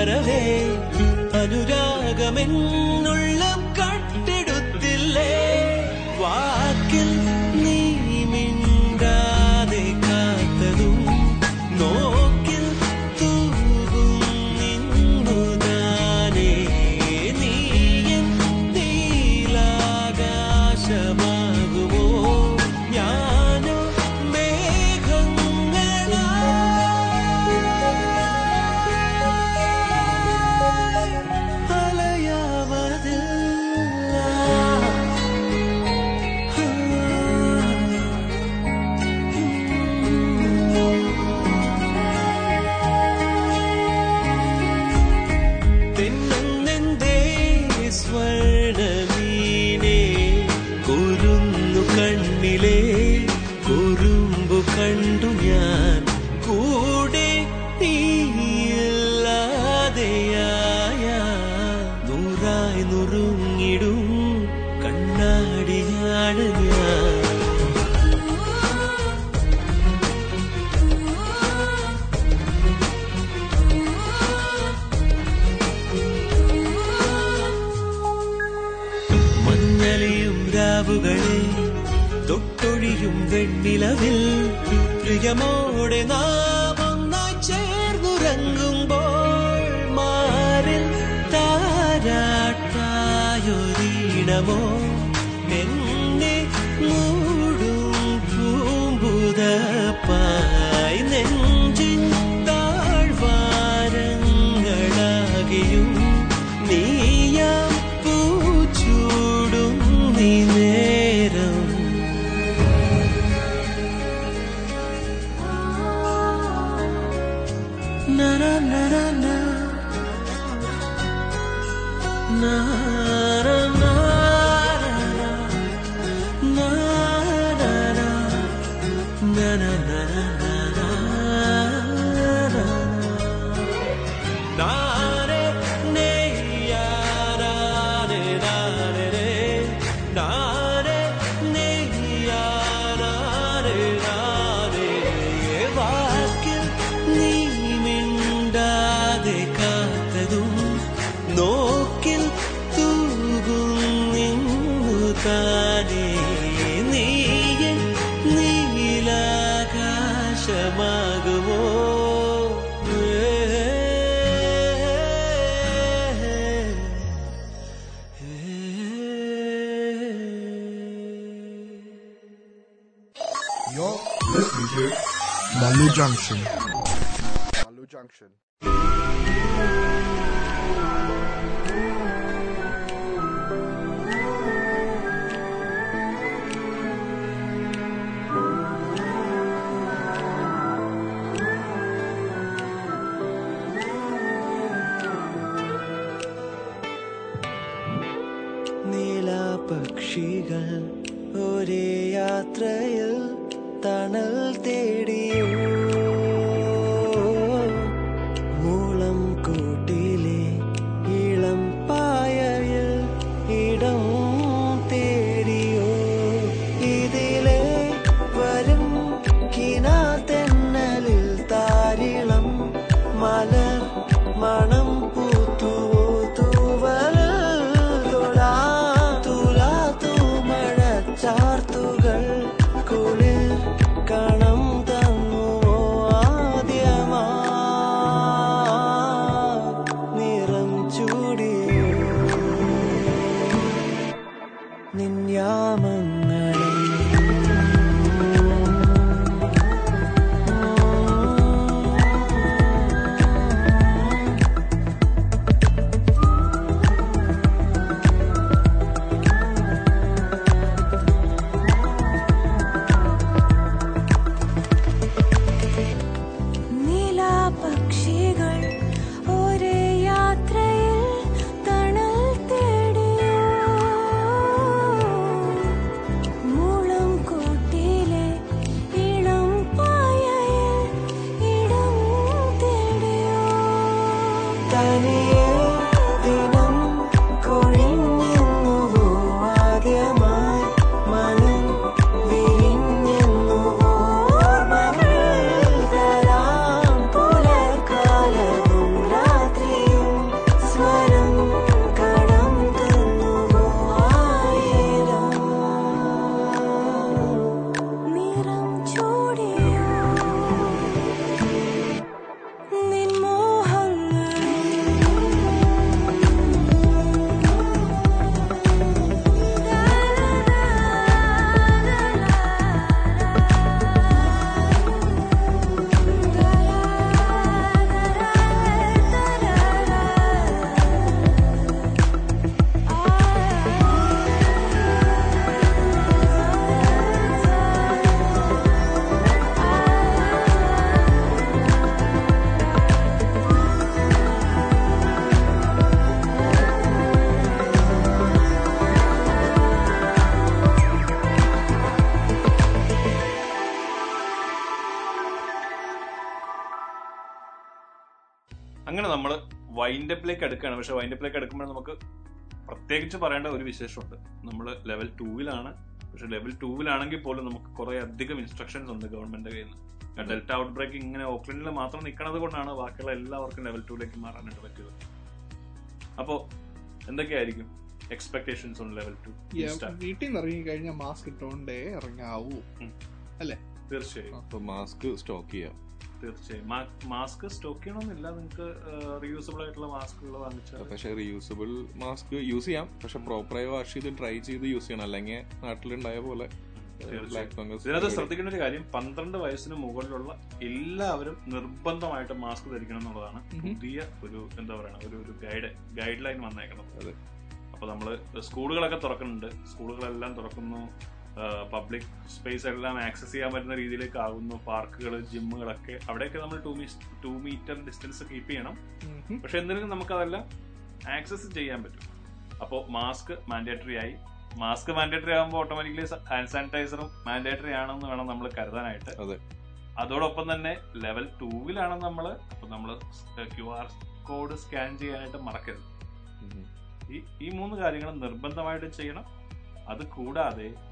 [0.00, 0.38] വരവേ
[1.40, 2.89] അനുരാഗമെന്നുള്ളം
[85.30, 85.69] amor.
[360.10, 361.90] വൈൻഡപ്പിലേക്ക് എടുക്കുകയാണ് പക്ഷെ വൈൻഡപ്പിലേക്ക് എടുക്കുമ്പോൾ നമുക്ക്
[362.68, 364.16] പ്രത്യേകിച്ച് പറയേണ്ട ഒരു വിശേഷമുണ്ട്.
[364.16, 365.74] നമ്മൾ ലെവൽ ടൂവിലാണ്
[366.12, 370.94] പക്ഷെ ലെവൽ ടൂവിലാണെങ്കിൽ പോലും നമുക്ക് കുറെ അധികം ഇൻസ്ട്രക്ഷൻസ് ഉണ്ട് ഗവൺമെന്റ് കയ്യിൽ നിന്ന് ഡെൽറ്റ ഔട്ട് ബ്രേക്ക്
[370.94, 374.92] ഇങ്ങനെ ഓക്ലൻഡിൽ മാത്രം നിൽക്കണത് കൊണ്ടാണ് ബാക്കിയുള്ള എല്ലാവർക്കും ലെവൽ ടൂവിലേക്ക് മാറാനായിട്ട് പറ്റിയത്.
[376.18, 376.48] അപ്പോ
[377.08, 377.66] എന്തൊക്കെയായിരിക്കും
[378.12, 379.56] എക്സ്പെക്ടേഷൻസ് ഓൺ ലെവൽ ടു
[379.88, 382.50] വീട്ടിൽ നിന്ന് ഇറങ്ങി കഴിഞ്ഞാൽ മാസ്ക് ഇട്ടോണ്ടേ ഇറങ്ങാവൂ.
[383.40, 383.58] അല്ലേ?
[383.92, 384.36] തീർച്ചയായും.
[384.36, 385.89] അപ്പൊ മാസ്ക് സ്റ്റോക്ക് ചെയ്യാം.
[386.22, 386.66] തീർച്ചയായും.
[387.12, 388.66] മാസ്ക് സ്റ്റോക്ക് ചെയ്യണമെന്നില്ല നിങ്ങൾക്ക്
[389.24, 391.70] റീയൂസബിൾ ആയിട്ടുള്ള മാസ്കുകൾ വാങ്ങിച്ചാൽ പക്ഷെ റീയൂസബിൾ
[392.02, 392.88] മാസ്ക് യൂസ് ചെയ്യാം.
[393.04, 395.04] പക്ഷെ പ്രോപ്പറായി വാഷ് ചെയ്ത് ട്രൈ ചെയ്ത് യൂസ് ചെയ്യണം.
[395.08, 396.48] അല്ലെങ്കിൽ നാട്ടിലുണ്ടായ പോലെ
[397.02, 400.30] ഇതിനകത്ത് ശ്രദ്ധിക്കേണ്ട ഒരു കാര്യം പന്ത്രണ്ട് വയസ്സിന് മുകളിലുള്ള
[400.66, 407.14] എല്ലാവരും നിർബന്ധമായിട്ട് മാസ്ക് ധരിക്കണം എന്നുള്ളതാണ് പുതിയ ഒരു എന്താ പറയുക ഒരു ഒരു ഗൈഡ് ഗൈഡ് ലൈൻ വന്നേക്കുന്നത്
[407.72, 408.08] അപ്പൊ നമ്മൾ
[408.48, 409.48] സ്കൂളുകളൊക്കെ തുറക്കുന്നുണ്ട്.
[409.70, 410.82] സ്കൂളുകളെല്ലാം തുറക്കുന്നു.
[411.72, 414.56] പബ്ലിക് സ്പേസ് എല്ലാം ആക്സസ് ചെയ്യാൻ പറ്റുന്ന രീതിയിലേക്ക് ആകുന്നു.
[414.66, 416.86] പാർക്കുകൾ ജിമ്മുകളൊക്കെ അവിടെയൊക്കെ നമ്മൾ two me
[417.24, 418.76] two metre distance keep ചെയ്യണം.
[419.42, 420.44] പക്ഷെ എന്തിനും നമുക്കതെല്ലാം
[421.12, 422.02] ആക്സസ് ചെയ്യാൻ പറ്റും.
[422.62, 424.14] അപ്പോൾ മാസ്ക് മാൻഡേറ്ററി ആയി.
[424.58, 429.10] മാസ്ക് മാൻഡേറ്ററി ആകുമ്പോൾ ഓട്ടോമാറ്റിക്കലി ഹാൻഡ് സാനിറ്റൈസറും മാൻഡേറ്ററി ആണെന്ന് വേണം നമ്മൾ കരുതാനായിട്ട്.
[429.10, 429.38] അതെ.
[429.98, 432.98] അതോടൊപ്പം തന്നെ ലെവൽ ടൂവിലാണ് നമ്മൾ അപ്പൊ നമ്മൾ
[433.56, 433.86] ക്യു ആർ
[434.28, 435.86] കോഡ് സ്കാൻ ചെയ്യാനായിട്ട് മറക്കരുത്.
[437.12, 439.24] ഈ ഈ മൂന്ന് കാര്യങ്ങൾ നിർബന്ധമായിട്ട് ചെയ്യണം.
[439.88, 440.89] അത് കൂടാതെ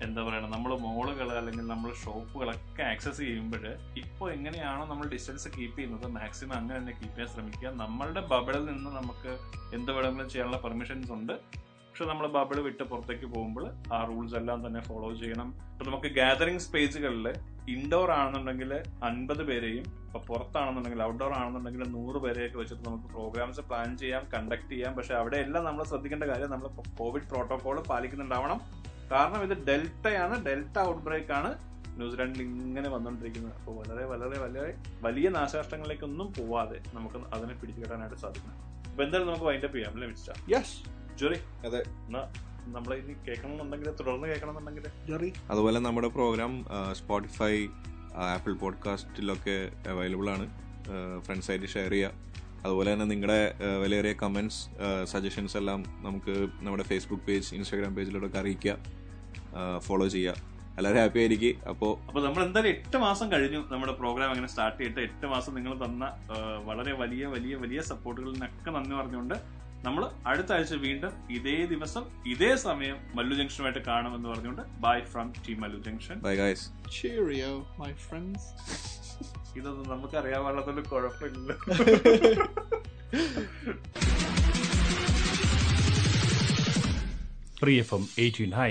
[0.00, 3.64] എന്താ പറയണ നമ്മൾ മോളുകൾ അല്ലെങ്കിൽ നമ്മൾ ഷോപ്പുകളൊക്കെ ആക്സസ് ചെയ്യുമ്പോൾ
[3.96, 7.68] ഇപ്പോൾ എങ്ങനെയാണോ നമ്മൾ ഡിസ്റ്റൻസ് കീപ്പ് ചെയ്യുന്നത് മാക്സിമം അങ്ങനെ തന്നെ കീപ്പ് ചെയ്യാൻ ശ്രമിക്കുക.
[7.68, 9.32] നമ്മളുടെ ബബിളിൽ നിന്ന് നമുക്ക്
[9.76, 11.62] എന്ത് വേണമെങ്കിലും ചെയ്യാനുള്ള പെർമിഷൻസ് ഉണ്ട്.
[11.88, 13.64] പക്ഷെ നമ്മൾ ബബിൾ വിട്ട് പുറത്തേക്ക് പോകുമ്പോൾ
[13.94, 15.48] ആ റൂൾസ് എല്ലാം തന്നെ ഫോളോ ചെയ്യണം.
[15.72, 17.26] ഇപ്പൊ നമുക്ക് ഗാദറിംഗ് സ്പേസുകളിൽ
[17.68, 24.22] ഇൻഡോർ ആണെന്നുണ്ടെങ്കിൽ അൻപത് പേരെയും ഇപ്പൊ പുറത്താണെന്നുണ്ടെങ്കിൽ ഔട്ട്ഡോർ ആണെന്നുണ്ടെങ്കിൽ നൂറ് പേരെയൊക്കെ വെച്ചിട്ട് നമുക്ക് പ്രോഗ്രാംസ് പ്ലാൻ ചെയ്യാം
[24.34, 24.94] കണ്ടക്ട് ചെയ്യാം.
[24.94, 26.68] പക്ഷെ അവിടെയെല്ലാം നമ്മൾ ശ്രദ്ധിക്കേണ്ട കാര്യം നമ്മൾ
[27.00, 28.60] കോവിഡ് പ്രോട്ടോകോൾ പാലിക്കുന്നുണ്ടാവണം.
[29.12, 31.50] കാരണം ഇത് ഡെൽറ്റയാണ് ഡെൽറ്റ ഔട്ട് ബ്രേക്ക് ആണ്
[31.96, 38.56] ന്യൂസിലാൻഡിൽ ഇങ്ങനെ വന്നുകൊണ്ടിരിക്കുന്നത് അപ്പോൾ വളരെ വളരെ വളരെ വലിയ നാശനഷ്ടങ്ങളിലേക്കൊന്നും പോവാതെ നമുക്ക് അതിനെ പിടിച്ചു കെട്ടാനായിട്ട് സാധിക്കണം.
[38.90, 40.34] അപ്പൊ എന്തായാലും നമുക്ക് വൈൻഡപ്പ് ചെയ്യാം അല്ലേ മിസ്റ്റർ?
[40.54, 40.76] Yes
[41.18, 41.38] jury?
[41.66, 41.80] അതെ.
[42.06, 42.22] എന്നാ
[42.66, 44.84] നമ്മളെ ഇനി കേൾക്കണമെന്നുണ്ടെങ്കിൽ തുടർന്ന് കേൾക്കണമെന്നുണ്ടെങ്കിൽ?
[45.08, 45.32] ജോറി?
[45.50, 47.54] അതുപോലെ നമ്മുടെ പ്രോഗ്രാം സ്പോട്ടിഫൈ
[48.14, 49.56] ആപ്പിൾ പോഡ്കാസ്റ്റിലൊക്കെ
[49.88, 50.46] അവൈലബിൾ ആണ്.
[51.20, 52.32] ഫ്രണ്ട്സ് ആയിട്ട് ഷെയർ ചെയ്യുക
[52.64, 53.40] അതുപോലെ തന്നെ നിങ്ങളുടെ
[53.82, 54.60] വിലയേറിയ കമന്റ്സ്
[55.04, 59.01] സജഷൻസ് എല്ലാം നമുക്ക് നമ്മുടെ ഫേസ്ബുക്ക് പേജ് ഇൻസ്റ്റാഗ്രാം പേജിലൂടെ അറിയിക്കുക.
[59.86, 61.56] ഫോളോ ചെയ്യുക എല്ലാവരും ഹാപ്പി ആയിരിക്കും.
[61.70, 65.72] അപ്പോൾ അപ്പൊ നമ്മൾ എന്തായാലും എട്ട് മാസം കഴിഞ്ഞു നമ്മുടെ പ്രോഗ്രാം അങ്ങനെ സ്റ്റാർട്ട് ചെയ്തിട്ട് എട്ട് മാസം നിങ്ങൾ
[65.82, 66.04] തന്ന
[66.68, 69.36] വളരെ വലിയ വലിയ വലിയ സപ്പോർട്ടുകളിൽ നിന്നൊക്കെ നന്ദി പറഞ്ഞുകൊണ്ട്
[69.86, 75.58] നമ്മൾ അടുത്ത ആഴ്ച വീണ്ടും ഇതേ ദിവസം ഇതേ സമയം മല്ലു ജംഗ്ഷനുമായിട്ട് കാണുമെന്ന് പറഞ്ഞുകൊണ്ട് bye from team
[75.64, 76.16] Mallu junction.
[76.26, 76.64] Bye guys
[76.96, 78.48] cheerio my friends
[79.58, 81.52] ഇതൊന്നും നമുക്ക് അറിയാൻ പാടാത്തോണ്ട് കുഴപ്പമില്ല.
[87.60, 88.70] Free F M eighteen hi